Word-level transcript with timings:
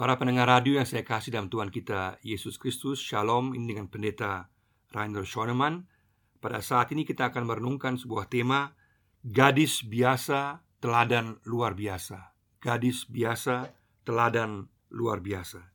Para 0.00 0.16
pendengar 0.16 0.48
radio 0.48 0.80
yang 0.80 0.88
saya 0.88 1.04
kasih 1.04 1.36
dalam 1.36 1.52
Tuhan 1.52 1.68
kita 1.68 2.24
Yesus 2.24 2.56
Kristus 2.56 3.04
Shalom 3.04 3.52
ini 3.52 3.76
dengan 3.76 3.84
pendeta 3.84 4.48
Rainer 4.96 5.28
Schoenemann. 5.28 5.84
Pada 6.40 6.64
saat 6.64 6.88
ini 6.96 7.04
kita 7.04 7.28
akan 7.28 7.44
merenungkan 7.44 8.00
sebuah 8.00 8.32
tema 8.32 8.72
Gadis 9.20 9.84
biasa, 9.84 10.64
teladan 10.80 11.36
luar 11.44 11.76
biasa. 11.76 12.32
Gadis 12.64 13.12
biasa, 13.12 13.76
teladan 14.00 14.72
luar 14.88 15.20
biasa. 15.20 15.68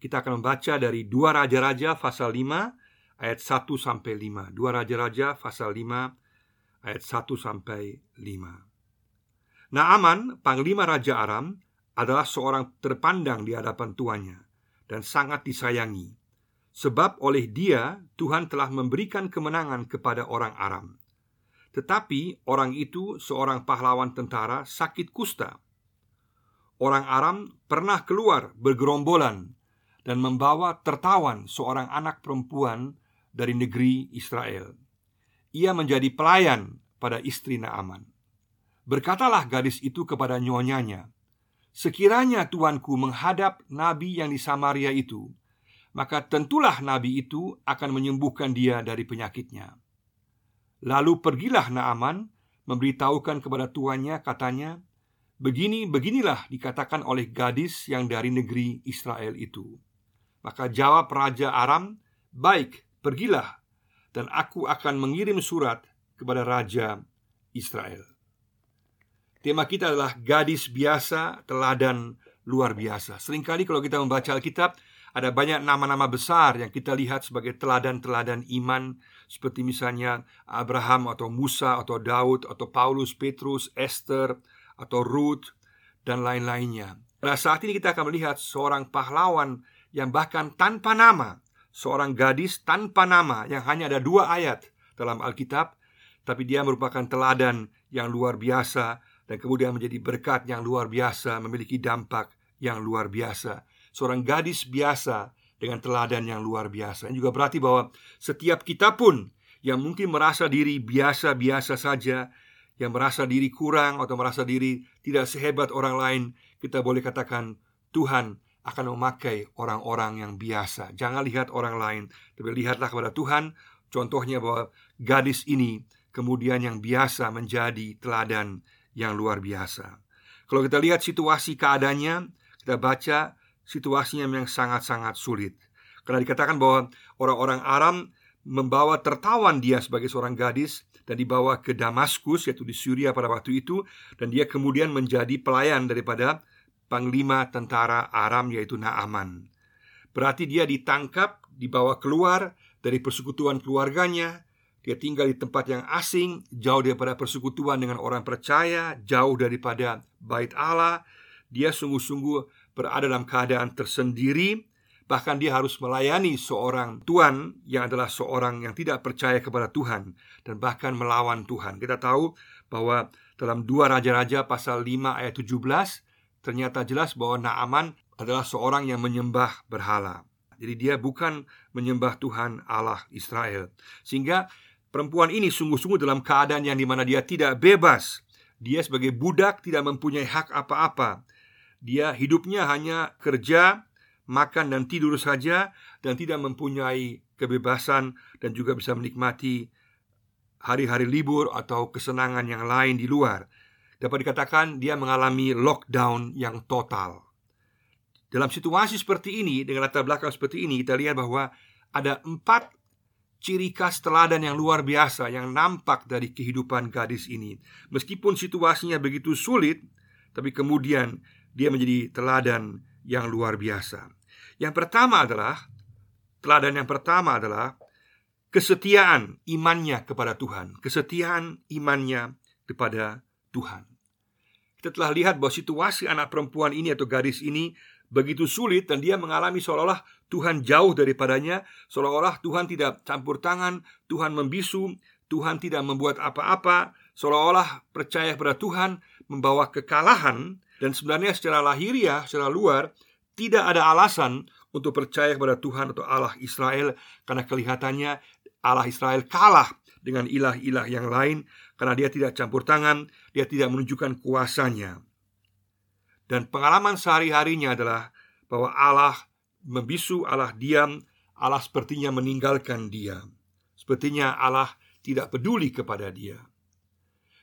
Kita 0.00 0.24
akan 0.24 0.40
membaca 0.40 0.80
dari 0.80 1.04
dua 1.04 1.36
Raja-Raja 1.36 2.00
pasal 2.00 2.40
5 2.40 3.20
ayat 3.20 3.36
1 3.36 3.68
sampai 3.76 4.12
5 4.16 4.56
Dua 4.56 4.80
Raja-Raja 4.80 5.36
pasal 5.36 5.76
5 5.76 6.88
ayat 6.88 7.02
1 7.04 7.36
sampai 7.36 8.00
5 8.16 9.76
Naaman, 9.76 10.40
panglima 10.40 10.88
Raja 10.88 11.20
Aram 11.20 11.67
adalah 11.98 12.22
seorang 12.22 12.78
terpandang 12.78 13.42
di 13.42 13.58
hadapan 13.58 13.90
tuannya 13.98 14.38
dan 14.86 15.02
sangat 15.02 15.42
disayangi. 15.42 16.14
Sebab 16.70 17.18
oleh 17.18 17.50
dia 17.50 17.98
Tuhan 18.14 18.46
telah 18.46 18.70
memberikan 18.70 19.26
kemenangan 19.26 19.90
kepada 19.90 20.30
orang 20.30 20.54
Aram. 20.54 20.94
Tetapi 21.74 22.46
orang 22.46 22.70
itu 22.78 23.18
seorang 23.18 23.66
pahlawan 23.66 24.14
tentara 24.14 24.62
sakit 24.62 25.10
kusta. 25.10 25.58
Orang 26.78 27.02
Aram 27.02 27.58
pernah 27.66 28.06
keluar 28.06 28.54
bergerombolan 28.54 29.50
dan 30.06 30.22
membawa 30.22 30.78
tertawan 30.86 31.50
seorang 31.50 31.90
anak 31.90 32.22
perempuan 32.22 32.94
dari 33.34 33.58
negeri 33.58 34.14
Israel. 34.14 34.78
Ia 35.50 35.74
menjadi 35.74 36.14
pelayan 36.14 36.78
pada 37.02 37.18
istri 37.18 37.58
Naaman. 37.58 38.06
Berkatalah 38.86 39.50
gadis 39.50 39.82
itu 39.82 40.06
kepada 40.06 40.38
nyonyanya, 40.38 41.10
Sekiranya 41.78 42.50
tuanku 42.50 42.98
menghadap 42.98 43.62
nabi 43.70 44.18
yang 44.18 44.34
di 44.34 44.40
Samaria 44.42 44.90
itu, 44.90 45.30
maka 45.94 46.26
tentulah 46.26 46.82
nabi 46.82 47.22
itu 47.22 47.54
akan 47.62 47.94
menyembuhkan 47.94 48.50
dia 48.50 48.82
dari 48.82 49.06
penyakitnya. 49.06 49.78
Lalu 50.82 51.22
pergilah 51.22 51.70
Naaman 51.70 52.34
memberitahukan 52.66 53.38
kepada 53.38 53.70
tuannya 53.70 54.18
katanya, 54.26 54.82
Begini, 55.38 55.86
beginilah 55.86 56.50
dikatakan 56.50 57.06
oleh 57.06 57.30
gadis 57.30 57.86
yang 57.86 58.10
dari 58.10 58.34
negeri 58.34 58.82
Israel 58.82 59.38
itu. 59.38 59.78
Maka 60.42 60.66
jawab 60.66 61.06
Raja 61.14 61.54
Aram, 61.54 62.02
Baik, 62.34 62.90
pergilah, 63.06 63.62
dan 64.10 64.26
aku 64.34 64.66
akan 64.66 64.98
mengirim 64.98 65.38
surat 65.38 65.86
kepada 66.18 66.42
Raja 66.42 66.98
Israel. 67.54 68.17
Tema 69.38 69.70
kita 69.70 69.94
adalah 69.94 70.18
gadis 70.18 70.66
biasa, 70.66 71.46
teladan 71.46 72.18
luar 72.42 72.74
biasa. 72.74 73.22
Seringkali 73.22 73.62
kalau 73.62 73.78
kita 73.78 74.02
membaca 74.02 74.34
Alkitab, 74.34 74.74
ada 75.14 75.30
banyak 75.30 75.62
nama-nama 75.62 76.10
besar 76.10 76.58
yang 76.58 76.74
kita 76.74 76.90
lihat 76.98 77.22
sebagai 77.22 77.54
teladan-teladan 77.54 78.42
iman 78.50 78.98
seperti 79.30 79.62
misalnya 79.62 80.26
Abraham 80.50 81.06
atau 81.06 81.30
Musa 81.30 81.78
atau 81.78 82.02
Daud 82.02 82.50
atau 82.50 82.66
Paulus, 82.66 83.14
Petrus, 83.14 83.70
Esther 83.78 84.34
atau 84.74 85.06
Ruth 85.06 85.54
dan 86.02 86.26
lain-lainnya. 86.26 86.98
Pada 87.22 87.38
saat 87.38 87.62
ini 87.62 87.78
kita 87.78 87.94
akan 87.94 88.10
melihat 88.10 88.42
seorang 88.42 88.90
pahlawan 88.90 89.62
yang 89.94 90.10
bahkan 90.10 90.50
tanpa 90.58 90.98
nama, 90.98 91.38
seorang 91.70 92.10
gadis 92.18 92.66
tanpa 92.66 93.06
nama 93.06 93.46
yang 93.46 93.62
hanya 93.70 93.86
ada 93.86 94.02
dua 94.02 94.34
ayat 94.34 94.66
dalam 94.98 95.22
Alkitab, 95.22 95.78
tapi 96.26 96.42
dia 96.42 96.66
merupakan 96.66 97.06
teladan 97.06 97.70
yang 97.94 98.10
luar 98.10 98.34
biasa 98.34 98.98
dan 99.28 99.36
kemudian 99.36 99.76
menjadi 99.76 100.00
berkat 100.00 100.48
yang 100.48 100.64
luar 100.64 100.88
biasa, 100.88 101.36
memiliki 101.44 101.76
dampak 101.76 102.32
yang 102.64 102.80
luar 102.80 103.12
biasa. 103.12 103.62
Seorang 103.92 104.24
gadis 104.24 104.64
biasa 104.64 105.36
dengan 105.60 105.84
teladan 105.84 106.24
yang 106.24 106.40
luar 106.40 106.72
biasa. 106.72 107.12
Ini 107.12 107.20
juga 107.20 107.34
berarti 107.34 107.60
bahwa 107.60 107.92
setiap 108.16 108.64
kita 108.64 108.96
pun 108.96 109.28
yang 109.60 109.84
mungkin 109.84 110.08
merasa 110.08 110.48
diri 110.48 110.80
biasa-biasa 110.80 111.74
saja, 111.76 112.32
yang 112.78 112.94
merasa 112.94 113.26
diri 113.26 113.50
kurang 113.50 113.98
atau 113.98 114.14
merasa 114.14 114.46
diri 114.46 114.80
tidak 115.02 115.26
sehebat 115.26 115.74
orang 115.74 115.94
lain, 115.98 116.22
kita 116.62 116.78
boleh 116.80 117.02
katakan 117.02 117.58
Tuhan 117.90 118.38
akan 118.62 118.84
memakai 118.94 119.50
orang-orang 119.58 120.22
yang 120.22 120.32
biasa. 120.38 120.94
Jangan 120.94 121.26
lihat 121.26 121.50
orang 121.50 121.76
lain, 121.76 122.02
tapi 122.38 122.54
lihatlah 122.54 122.86
kepada 122.86 123.10
Tuhan. 123.10 123.58
Contohnya 123.88 124.38
bahwa 124.38 124.70
gadis 125.00 125.42
ini 125.48 125.82
kemudian 126.14 126.60
yang 126.60 126.78
biasa 126.78 127.32
menjadi 127.34 127.96
teladan 127.98 128.62
yang 128.98 129.14
luar 129.14 129.38
biasa. 129.38 130.02
Kalau 130.50 130.66
kita 130.66 130.82
lihat 130.82 131.06
situasi 131.06 131.54
keadaannya, 131.54 132.34
kita 132.66 132.74
baca 132.82 133.38
situasinya 133.62 134.26
yang 134.26 134.50
sangat-sangat 134.50 135.14
sulit. 135.14 135.54
Karena 136.02 136.24
dikatakan 136.24 136.58
bahwa 136.58 136.90
orang-orang 137.22 137.60
Aram 137.62 137.96
membawa 138.48 138.98
tertawan 139.04 139.60
dia 139.60 139.78
sebagai 139.78 140.08
seorang 140.08 140.32
gadis 140.32 140.88
dan 141.04 141.20
dibawa 141.20 141.60
ke 141.60 141.76
Damaskus 141.76 142.48
yaitu 142.48 142.64
di 142.64 142.72
Syria 142.72 143.12
pada 143.12 143.28
waktu 143.28 143.60
itu 143.60 143.84
dan 144.16 144.32
dia 144.32 144.48
kemudian 144.48 144.88
menjadi 144.88 145.36
pelayan 145.40 145.84
daripada 145.84 146.40
panglima 146.88 147.52
tentara 147.52 148.08
Aram 148.08 148.48
yaitu 148.48 148.80
Naaman. 148.80 149.52
Berarti 150.16 150.48
dia 150.48 150.64
ditangkap, 150.64 151.44
dibawa 151.52 152.00
keluar 152.00 152.56
dari 152.80 152.98
persekutuan 153.04 153.60
keluarganya, 153.60 154.47
dia 154.82 154.94
tinggal 154.94 155.26
di 155.28 155.36
tempat 155.36 155.68
yang 155.68 155.82
asing, 155.90 156.46
jauh 156.54 156.80
daripada 156.80 157.18
persekutuan 157.18 157.82
dengan 157.82 157.98
orang 157.98 158.22
percaya, 158.22 158.96
jauh 159.02 159.34
daripada 159.34 160.06
bait 160.22 160.54
Allah. 160.54 161.02
Dia 161.50 161.74
sungguh-sungguh 161.74 162.72
berada 162.76 163.10
dalam 163.10 163.26
keadaan 163.26 163.74
tersendiri, 163.74 164.68
bahkan 165.08 165.40
dia 165.40 165.56
harus 165.56 165.80
melayani 165.80 166.36
seorang 166.36 167.00
tuan 167.02 167.56
yang 167.64 167.88
adalah 167.88 168.06
seorang 168.06 168.62
yang 168.62 168.76
tidak 168.76 169.00
percaya 169.00 169.40
kepada 169.40 169.72
Tuhan 169.72 170.14
dan 170.44 170.54
bahkan 170.60 170.92
melawan 170.92 171.48
Tuhan. 171.48 171.80
Kita 171.80 171.96
tahu 171.96 172.36
bahwa 172.68 173.08
dalam 173.40 173.64
dua 173.64 173.88
raja-raja 173.88 174.44
pasal 174.44 174.84
5 174.84 175.18
ayat 175.18 175.32
17 175.32 175.56
ternyata 176.44 176.84
jelas 176.84 177.16
bahwa 177.16 177.40
Naaman 177.40 177.96
adalah 178.20 178.44
seorang 178.44 178.86
yang 178.86 179.00
menyembah 179.00 179.64
berhala. 179.66 180.28
Jadi 180.58 180.74
dia 180.74 180.94
bukan 180.98 181.46
menyembah 181.70 182.18
Tuhan 182.18 182.66
Allah 182.66 183.06
Israel. 183.14 183.70
Sehingga 184.02 184.50
Perempuan 184.88 185.28
ini 185.28 185.52
sungguh-sungguh 185.52 186.00
dalam 186.00 186.24
keadaan 186.24 186.64
yang 186.64 186.80
di 186.80 186.88
mana 186.88 187.04
dia 187.04 187.20
tidak 187.20 187.60
bebas. 187.60 188.24
Dia 188.56 188.80
sebagai 188.80 189.12
budak 189.12 189.60
tidak 189.60 189.84
mempunyai 189.84 190.24
hak 190.24 190.48
apa-apa. 190.50 191.22
Dia 191.78 192.10
hidupnya 192.16 192.66
hanya 192.66 193.14
kerja, 193.22 193.86
makan 194.26 194.74
dan 194.74 194.90
tidur 194.90 195.14
saja 195.14 195.70
Dan 196.02 196.18
tidak 196.18 196.42
mempunyai 196.42 197.22
kebebasan 197.38 198.18
dan 198.42 198.50
juga 198.50 198.74
bisa 198.74 198.94
menikmati 198.98 199.70
hari-hari 200.62 201.06
libur 201.06 201.54
atau 201.54 201.90
kesenangan 201.90 202.46
yang 202.46 202.66
lain 202.66 202.98
di 202.98 203.06
luar. 203.06 203.46
Dapat 203.98 204.26
dikatakan 204.26 204.66
dia 204.78 204.94
mengalami 204.94 205.54
lockdown 205.54 206.34
yang 206.38 206.62
total. 206.66 207.26
Dalam 208.30 208.50
situasi 208.50 208.98
seperti 208.98 209.42
ini, 209.42 209.66
dengan 209.66 209.88
latar 209.88 210.04
belakang 210.04 210.28
seperti 210.28 210.68
ini 210.68 210.84
Kita 210.84 211.00
lihat 211.00 211.16
bahwa 211.16 211.48
ada 211.96 212.20
empat 212.28 212.77
ciri 213.38 213.70
khas 213.70 214.02
teladan 214.02 214.42
yang 214.42 214.58
luar 214.58 214.82
biasa 214.82 215.30
yang 215.30 215.54
nampak 215.54 216.04
dari 216.10 216.34
kehidupan 216.34 216.90
gadis 216.90 217.30
ini. 217.30 217.54
Meskipun 217.94 218.34
situasinya 218.34 218.98
begitu 218.98 219.38
sulit, 219.38 219.82
tapi 220.34 220.50
kemudian 220.50 221.22
dia 221.54 221.70
menjadi 221.70 222.10
teladan 222.10 222.82
yang 223.06 223.30
luar 223.30 223.56
biasa. 223.56 224.10
Yang 224.58 224.74
pertama 224.74 225.22
adalah 225.24 225.70
teladan 226.42 226.82
yang 226.82 226.88
pertama 226.88 227.38
adalah 227.38 227.78
kesetiaan 228.50 229.38
imannya 229.46 230.02
kepada 230.06 230.34
Tuhan, 230.34 230.78
kesetiaan 230.82 231.62
imannya 231.70 232.34
kepada 232.66 233.22
Tuhan. 233.54 233.86
Kita 234.78 234.94
telah 234.94 235.10
lihat 235.10 235.42
bahwa 235.42 235.50
situasi 235.50 236.06
anak 236.06 236.30
perempuan 236.30 236.70
ini 236.70 236.94
atau 236.94 237.10
gadis 237.10 237.42
ini 237.42 237.74
begitu 238.08 238.48
sulit 238.48 238.88
dan 238.88 239.04
dia 239.04 239.20
mengalami 239.20 239.60
seolah-olah 239.60 240.00
Tuhan 240.28 240.60
jauh 240.60 240.92
daripadanya, 240.92 241.64
seolah-olah 241.88 242.40
Tuhan 242.44 242.68
tidak 242.68 243.04
campur 243.04 243.40
tangan, 243.40 243.80
Tuhan 244.08 244.36
membisu, 244.36 244.92
Tuhan 245.28 245.60
tidak 245.60 245.84
membuat 245.84 246.20
apa-apa, 246.20 246.92
seolah-olah 247.16 247.88
percaya 247.92 248.36
kepada 248.36 248.56
Tuhan 248.56 249.00
membawa 249.28 249.68
kekalahan 249.68 250.60
dan 250.80 250.90
sebenarnya 250.92 251.36
secara 251.36 251.60
lahiriah, 251.60 252.24
secara 252.24 252.48
luar 252.48 252.92
tidak 253.36 253.64
ada 253.64 253.88
alasan 253.92 254.48
untuk 254.72 254.92
percaya 254.92 255.32
kepada 255.32 255.56
Tuhan 255.56 255.96
atau 255.96 256.04
Allah 256.04 256.34
Israel 256.40 256.96
karena 257.24 257.42
kelihatannya 257.48 258.12
Allah 258.64 258.86
Israel 258.88 259.24
kalah 259.24 259.68
dengan 260.02 260.28
ilah-ilah 260.28 260.86
yang 260.86 261.08
lain 261.08 261.44
karena 261.78 261.94
dia 261.94 262.08
tidak 262.10 262.34
campur 262.34 262.66
tangan, 262.66 263.06
dia 263.32 263.46
tidak 263.46 263.70
menunjukkan 263.70 264.18
kuasanya. 264.20 265.07
Dan 266.28 266.46
pengalaman 266.52 267.00
sehari-harinya 267.00 267.72
adalah 267.72 268.12
bahwa 268.52 268.68
Allah 268.76 269.16
membisu, 269.64 270.28
Allah 270.28 270.52
diam, 270.52 271.00
Allah 271.40 271.58
sepertinya 271.64 272.12
meninggalkan 272.12 272.92
dia. 272.92 273.24
Sepertinya 273.72 274.36
Allah 274.36 274.68
tidak 275.00 275.32
peduli 275.32 275.72
kepada 275.72 276.12
dia. 276.12 276.36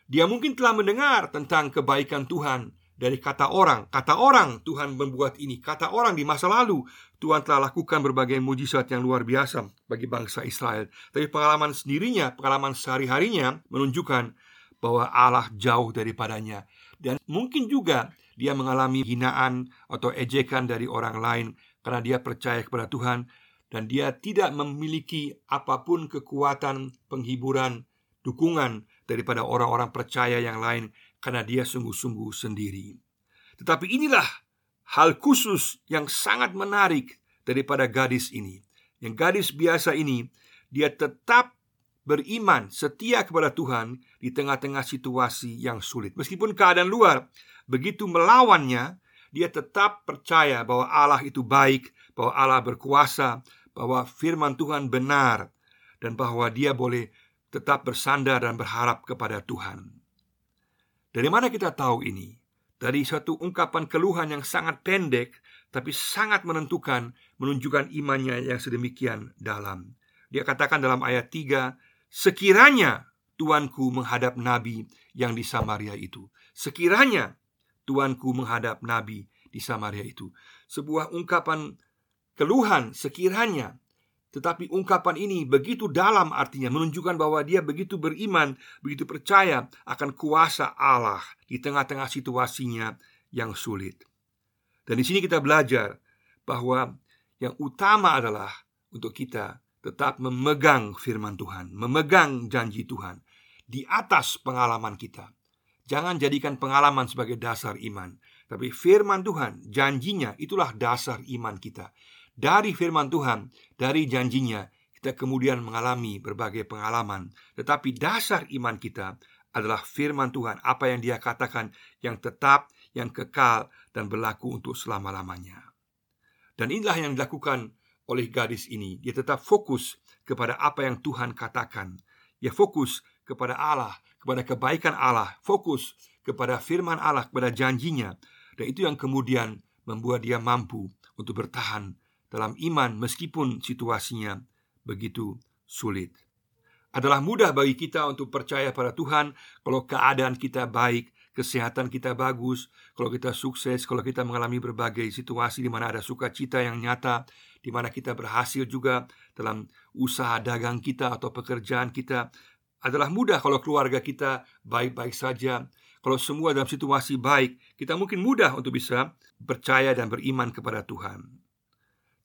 Dia 0.06 0.30
mungkin 0.30 0.54
telah 0.54 0.78
mendengar 0.78 1.34
tentang 1.34 1.74
kebaikan 1.74 2.30
Tuhan 2.30 2.70
dari 2.94 3.18
kata 3.18 3.50
orang. 3.50 3.90
Kata 3.90 4.22
orang 4.22 4.62
Tuhan 4.62 4.94
membuat 4.94 5.42
ini. 5.42 5.58
Kata 5.58 5.90
orang 5.90 6.14
di 6.14 6.22
masa 6.22 6.46
lalu 6.46 6.86
Tuhan 7.18 7.42
telah 7.42 7.72
lakukan 7.72 8.06
berbagai 8.06 8.38
mujizat 8.38 8.86
yang 8.94 9.02
luar 9.02 9.26
biasa 9.26 9.66
bagi 9.90 10.06
bangsa 10.06 10.46
Israel. 10.46 10.86
Tapi 11.10 11.26
pengalaman 11.28 11.74
sendirinya, 11.74 12.38
pengalaman 12.38 12.78
sehari-harinya 12.78 13.66
menunjukkan 13.74 14.38
bahwa 14.78 15.10
Allah 15.10 15.50
jauh 15.58 15.90
daripadanya. 15.90 16.70
Dan 17.02 17.18
mungkin 17.26 17.66
juga 17.66 18.14
dia 18.36 18.52
mengalami 18.52 19.02
hinaan 19.02 19.72
atau 19.88 20.12
ejekan 20.12 20.68
dari 20.68 20.86
orang 20.86 21.18
lain 21.24 21.48
karena 21.82 22.00
dia 22.04 22.18
percaya 22.20 22.60
kepada 22.62 22.92
Tuhan 22.92 23.28
dan 23.72 23.90
dia 23.90 24.14
tidak 24.16 24.54
memiliki 24.54 25.34
apa 25.50 25.84
pun 25.84 26.08
kekuatan 26.08 26.94
penghiburan, 27.10 27.88
dukungan 28.22 28.86
daripada 29.10 29.42
orang-orang 29.44 29.90
percaya 29.90 30.38
yang 30.40 30.62
lain 30.62 30.92
karena 31.20 31.42
dia 31.42 31.66
sungguh-sungguh 31.66 32.32
sendiri. 32.32 32.96
Tetapi 33.58 33.88
inilah 33.88 34.28
hal 34.96 35.18
khusus 35.18 35.82
yang 35.90 36.06
sangat 36.06 36.54
menarik 36.54 37.18
daripada 37.48 37.90
gadis 37.90 38.30
ini. 38.30 38.62
Yang 39.02 39.14
gadis 39.16 39.48
biasa 39.56 39.98
ini, 39.98 40.28
dia 40.70 40.92
tetap 40.92 41.56
beriman, 42.06 42.70
setia 42.70 43.26
kepada 43.26 43.52
Tuhan 43.52 44.00
di 44.22 44.30
tengah-tengah 44.30 44.86
situasi 44.86 45.58
yang 45.58 45.82
sulit. 45.82 46.14
Meskipun 46.14 46.54
keadaan 46.54 46.88
luar 46.88 47.28
begitu 47.66 48.06
melawannya, 48.06 49.02
dia 49.34 49.50
tetap 49.52 50.08
percaya 50.08 50.64
bahwa 50.64 50.88
Allah 50.88 51.20
itu 51.26 51.44
baik, 51.44 51.92
bahwa 52.16 52.32
Allah 52.32 52.62
berkuasa, 52.64 53.44
bahwa 53.76 54.08
firman 54.08 54.56
Tuhan 54.56 54.88
benar 54.88 55.52
dan 56.00 56.16
bahwa 56.16 56.48
dia 56.48 56.72
boleh 56.72 57.12
tetap 57.52 57.84
bersandar 57.84 58.46
dan 58.46 58.56
berharap 58.56 59.04
kepada 59.04 59.44
Tuhan. 59.44 59.92
Dari 61.12 61.28
mana 61.28 61.52
kita 61.52 61.76
tahu 61.76 62.06
ini? 62.08 62.38
Dari 62.76 63.04
suatu 63.08 63.40
ungkapan 63.40 63.88
keluhan 63.88 64.32
yang 64.32 64.44
sangat 64.44 64.84
pendek 64.84 65.36
tapi 65.72 65.92
sangat 65.92 66.48
menentukan 66.48 67.12
menunjukkan 67.40 67.92
imannya 67.92 68.48
yang 68.48 68.60
sedemikian 68.60 69.36
dalam. 69.36 69.96
Dia 70.32 70.44
katakan 70.44 70.84
dalam 70.84 71.04
ayat 71.04 71.32
3, 71.32 71.76
sekiranya 72.16 73.12
tuanku 73.36 73.92
menghadap 73.92 74.40
nabi 74.40 74.88
yang 75.12 75.36
di 75.36 75.44
Samaria 75.44 76.00
itu. 76.00 76.32
Sekiranya 76.56 77.36
tuanku 77.84 78.32
menghadap 78.32 78.80
nabi 78.80 79.28
di 79.52 79.60
Samaria 79.60 80.08
itu. 80.08 80.32
Sebuah 80.72 81.12
ungkapan 81.12 81.76
keluhan 82.40 82.96
sekiranya 82.96 83.76
tetapi 84.36 84.68
ungkapan 84.68 85.16
ini 85.16 85.48
begitu 85.48 85.88
dalam 85.88 86.36
artinya 86.36 86.68
menunjukkan 86.68 87.16
bahwa 87.16 87.40
dia 87.48 87.64
begitu 87.64 87.96
beriman, 87.96 88.60
begitu 88.84 89.08
percaya 89.08 89.72
akan 89.88 90.12
kuasa 90.12 90.76
Allah 90.76 91.24
di 91.48 91.56
tengah-tengah 91.64 92.12
situasinya 92.12 93.00
yang 93.32 93.56
sulit. 93.56 94.04
Dan 94.84 95.00
di 95.00 95.08
sini 95.08 95.24
kita 95.24 95.40
belajar 95.40 95.96
bahwa 96.44 97.00
yang 97.40 97.56
utama 97.64 98.20
adalah 98.20 98.52
untuk 98.92 99.16
kita 99.16 99.56
tetap 99.86 100.18
memegang 100.18 100.98
firman 100.98 101.38
Tuhan, 101.38 101.70
memegang 101.70 102.50
janji 102.50 102.90
Tuhan 102.90 103.22
di 103.70 103.86
atas 103.86 104.42
pengalaman 104.42 104.98
kita. 104.98 105.30
Jangan 105.86 106.18
jadikan 106.18 106.58
pengalaman 106.58 107.06
sebagai 107.06 107.38
dasar 107.38 107.78
iman, 107.78 108.18
tapi 108.50 108.74
firman 108.74 109.22
Tuhan, 109.22 109.62
janjinya 109.70 110.34
itulah 110.42 110.74
dasar 110.74 111.22
iman 111.30 111.62
kita 111.62 111.94
dari 112.36 112.76
firman 112.76 113.08
Tuhan, 113.08 113.48
dari 113.80 114.12
janjinya, 114.12 114.68
kita 115.00 115.16
kemudian 115.16 115.64
mengalami 115.64 116.20
berbagai 116.20 116.68
pengalaman. 116.68 117.32
Tetapi 117.56 117.96
dasar 117.96 118.44
iman 118.52 118.76
kita 118.76 119.16
adalah 119.56 119.80
firman 119.80 120.36
Tuhan, 120.36 120.60
apa 120.60 120.92
yang 120.92 121.00
Dia 121.00 121.16
katakan 121.16 121.72
yang 122.04 122.20
tetap, 122.20 122.68
yang 122.92 123.08
kekal, 123.16 123.72
dan 123.96 124.12
berlaku 124.12 124.60
untuk 124.60 124.76
selama-lamanya. 124.76 125.72
Dan 126.60 126.76
inilah 126.76 127.00
yang 127.00 127.16
dilakukan 127.16 127.72
oleh 128.10 128.30
gadis 128.30 128.70
ini. 128.70 128.98
Dia 129.02 129.14
tetap 129.14 129.42
fokus 129.42 129.98
kepada 130.26 130.58
apa 130.58 130.86
yang 130.86 131.02
Tuhan 131.02 131.34
katakan. 131.34 131.98
Dia 132.42 132.54
fokus 132.54 133.02
kepada 133.26 133.58
Allah, 133.58 133.98
kepada 134.22 134.46
kebaikan 134.46 134.94
Allah, 134.94 135.38
fokus 135.42 135.98
kepada 136.26 136.58
firman 136.62 136.98
Allah, 136.98 137.26
kepada 137.30 137.54
janjinya. 137.54 138.18
Dan 138.58 138.66
itu 138.72 138.86
yang 138.86 138.98
kemudian 138.98 139.62
membuat 139.86 140.26
dia 140.26 140.42
mampu 140.42 140.90
untuk 141.18 141.46
bertahan 141.46 141.94
dalam 142.30 142.58
iman 142.58 142.98
meskipun 142.98 143.62
situasinya 143.62 144.42
begitu 144.84 145.38
sulit. 145.66 146.12
Adalah 146.96 147.20
mudah 147.20 147.52
bagi 147.52 147.76
kita 147.76 148.08
untuk 148.08 148.32
percaya 148.32 148.72
pada 148.72 148.96
Tuhan 148.96 149.36
kalau 149.68 149.84
keadaan 149.84 150.40
kita 150.40 150.64
baik, 150.64 151.12
kesehatan 151.36 151.92
kita 151.92 152.16
bagus, 152.16 152.72
kalau 152.96 153.12
kita 153.12 153.36
sukses, 153.36 153.84
kalau 153.84 154.00
kita 154.00 154.24
mengalami 154.24 154.64
berbagai 154.64 155.12
situasi 155.12 155.60
di 155.60 155.68
mana 155.68 155.92
ada 155.92 156.00
sukacita 156.00 156.64
yang 156.64 156.80
nyata, 156.80 157.28
di 157.66 157.74
mana 157.74 157.90
kita 157.90 158.14
berhasil 158.14 158.70
juga 158.70 159.10
dalam 159.34 159.66
usaha 159.98 160.38
dagang 160.38 160.78
kita 160.78 161.18
atau 161.18 161.34
pekerjaan 161.34 161.90
kita. 161.90 162.30
Adalah 162.86 163.10
mudah 163.10 163.42
kalau 163.42 163.58
keluarga 163.58 163.98
kita 163.98 164.46
baik-baik 164.62 165.18
saja, 165.18 165.66
kalau 166.06 166.22
semua 166.22 166.54
dalam 166.54 166.70
situasi 166.70 167.18
baik, 167.18 167.58
kita 167.74 167.98
mungkin 167.98 168.22
mudah 168.22 168.54
untuk 168.54 168.78
bisa 168.78 169.18
percaya 169.42 169.98
dan 169.98 170.06
beriman 170.06 170.54
kepada 170.54 170.86
Tuhan. 170.86 171.26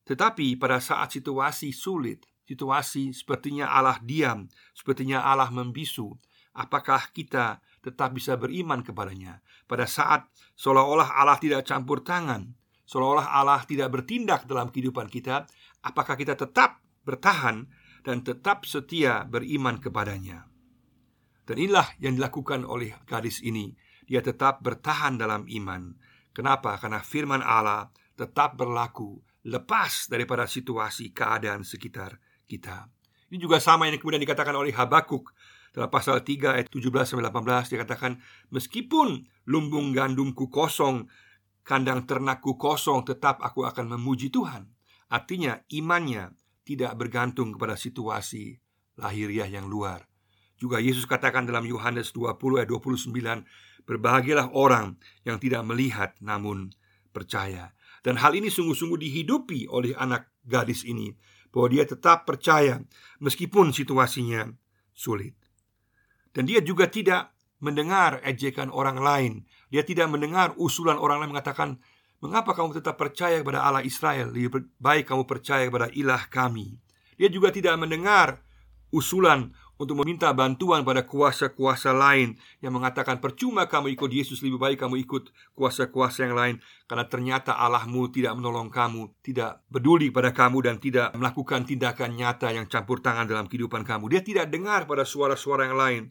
Tetapi 0.04 0.60
pada 0.60 0.76
saat 0.84 1.16
situasi 1.16 1.72
sulit, 1.72 2.28
situasi 2.44 3.16
sepertinya 3.16 3.72
Allah 3.72 3.96
diam, 4.04 4.52
sepertinya 4.76 5.24
Allah 5.24 5.48
membisu, 5.48 6.12
apakah 6.52 7.08
kita 7.16 7.64
tetap 7.80 8.12
bisa 8.12 8.36
beriman 8.36 8.84
kepadanya? 8.84 9.40
Pada 9.64 9.88
saat 9.88 10.28
seolah-olah 10.60 11.16
Allah 11.16 11.40
tidak 11.40 11.64
campur 11.64 12.04
tangan, 12.04 12.52
seolah-olah 12.90 13.30
Allah 13.30 13.62
tidak 13.62 13.94
bertindak 13.94 14.50
dalam 14.50 14.74
kehidupan 14.74 15.06
kita, 15.06 15.46
apakah 15.86 16.18
kita 16.18 16.34
tetap 16.34 16.82
bertahan 17.06 17.70
dan 18.02 18.26
tetap 18.26 18.66
setia 18.66 19.22
beriman 19.30 19.78
kepadanya? 19.78 20.50
Dan 21.46 21.54
inilah 21.62 21.86
yang 22.02 22.18
dilakukan 22.18 22.66
oleh 22.66 22.98
gadis 23.06 23.38
ini. 23.46 23.70
Dia 24.10 24.18
tetap 24.26 24.58
bertahan 24.66 25.14
dalam 25.22 25.46
iman. 25.46 25.94
Kenapa? 26.34 26.74
Karena 26.82 26.98
firman 26.98 27.46
Allah 27.46 27.94
tetap 28.18 28.58
berlaku 28.58 29.22
lepas 29.46 30.10
daripada 30.10 30.50
situasi 30.50 31.14
keadaan 31.14 31.62
sekitar 31.62 32.18
kita. 32.50 32.90
Ini 33.30 33.38
juga 33.38 33.62
sama 33.62 33.86
yang 33.86 34.02
kemudian 34.02 34.18
dikatakan 34.18 34.58
oleh 34.58 34.74
Habakuk 34.74 35.30
dalam 35.70 35.86
pasal 35.86 36.26
3 36.26 36.58
ayat 36.58 36.66
17 36.66 36.90
sampai 37.06 37.30
18 37.30 37.70
dia 37.70 37.78
katakan 37.86 38.18
meskipun 38.50 39.22
lumbung 39.46 39.94
gandumku 39.94 40.50
kosong 40.50 41.06
kandang 41.70 42.02
ternakku 42.02 42.58
kosong 42.58 43.06
tetap 43.06 43.38
aku 43.38 43.62
akan 43.62 43.94
memuji 43.94 44.34
Tuhan. 44.34 44.66
Artinya 45.06 45.62
imannya 45.70 46.34
tidak 46.66 46.98
bergantung 46.98 47.54
kepada 47.54 47.78
situasi 47.78 48.58
lahiriah 48.98 49.46
yang 49.46 49.70
luar. 49.70 50.10
Juga 50.58 50.82
Yesus 50.82 51.06
katakan 51.06 51.46
dalam 51.46 51.62
Yohanes 51.62 52.10
20 52.10 52.58
ayat 52.58 52.68
29 52.68 53.14
Berbahagialah 53.86 54.52
orang 54.52 54.98
yang 55.24 55.40
tidak 55.40 55.64
melihat 55.64 56.12
namun 56.20 56.74
percaya 57.16 57.72
dan 58.00 58.16
hal 58.20 58.32
ini 58.32 58.48
sungguh-sungguh 58.48 58.96
dihidupi 58.96 59.68
oleh 59.68 59.92
anak 59.96 60.32
gadis 60.44 60.88
ini 60.88 61.12
Bahwa 61.52 61.68
dia 61.68 61.84
tetap 61.84 62.24
percaya 62.24 62.80
meskipun 63.20 63.76
situasinya 63.76 64.48
sulit 64.96 65.36
Dan 66.32 66.48
dia 66.48 66.64
juga 66.64 66.88
tidak 66.88 67.36
mendengar 67.60 68.18
ejekan 68.26 68.72
orang 68.72 68.98
lain. 68.98 69.32
Dia 69.70 69.86
tidak 69.86 70.10
mendengar 70.10 70.56
usulan 70.58 70.98
orang 70.98 71.22
lain 71.22 71.32
mengatakan 71.36 71.78
Mengapa 72.20 72.52
kamu 72.52 72.76
tetap 72.76 73.00
percaya 73.00 73.40
kepada 73.40 73.64
Allah 73.64 73.80
Israel? 73.80 74.28
Lebih 74.28 74.68
baik 74.76 75.08
kamu 75.08 75.24
percaya 75.24 75.64
kepada 75.64 75.88
ilah 75.96 76.28
kami. 76.28 76.76
Dia 77.16 77.32
juga 77.32 77.48
tidak 77.48 77.80
mendengar 77.80 78.44
usulan 78.92 79.56
untuk 79.80 79.96
meminta 80.04 80.28
bantuan 80.36 80.84
pada 80.84 81.08
kuasa-kuasa 81.08 81.96
lain 81.96 82.36
yang 82.60 82.76
mengatakan 82.76 83.16
percuma 83.24 83.64
kamu 83.64 83.96
ikut 83.96 84.12
Yesus 84.12 84.44
lebih 84.44 84.60
baik 84.60 84.84
kamu 84.84 85.00
ikut 85.08 85.32
kuasa-kuasa 85.56 86.28
yang 86.28 86.36
lain. 86.36 86.56
Karena 86.84 87.08
ternyata 87.08 87.56
Allahmu 87.56 88.12
tidak 88.12 88.36
menolong 88.36 88.68
kamu, 88.68 89.16
tidak 89.24 89.64
peduli 89.72 90.12
pada 90.12 90.36
kamu 90.36 90.60
dan 90.60 90.76
tidak 90.76 91.16
melakukan 91.16 91.64
tindakan 91.64 92.20
nyata 92.20 92.52
yang 92.52 92.68
campur 92.68 93.00
tangan 93.00 93.24
dalam 93.24 93.48
kehidupan 93.48 93.80
kamu. 93.80 94.12
Dia 94.12 94.20
tidak 94.20 94.52
dengar 94.52 94.84
pada 94.84 95.08
suara-suara 95.08 95.72
yang 95.72 95.80
lain, 95.80 96.02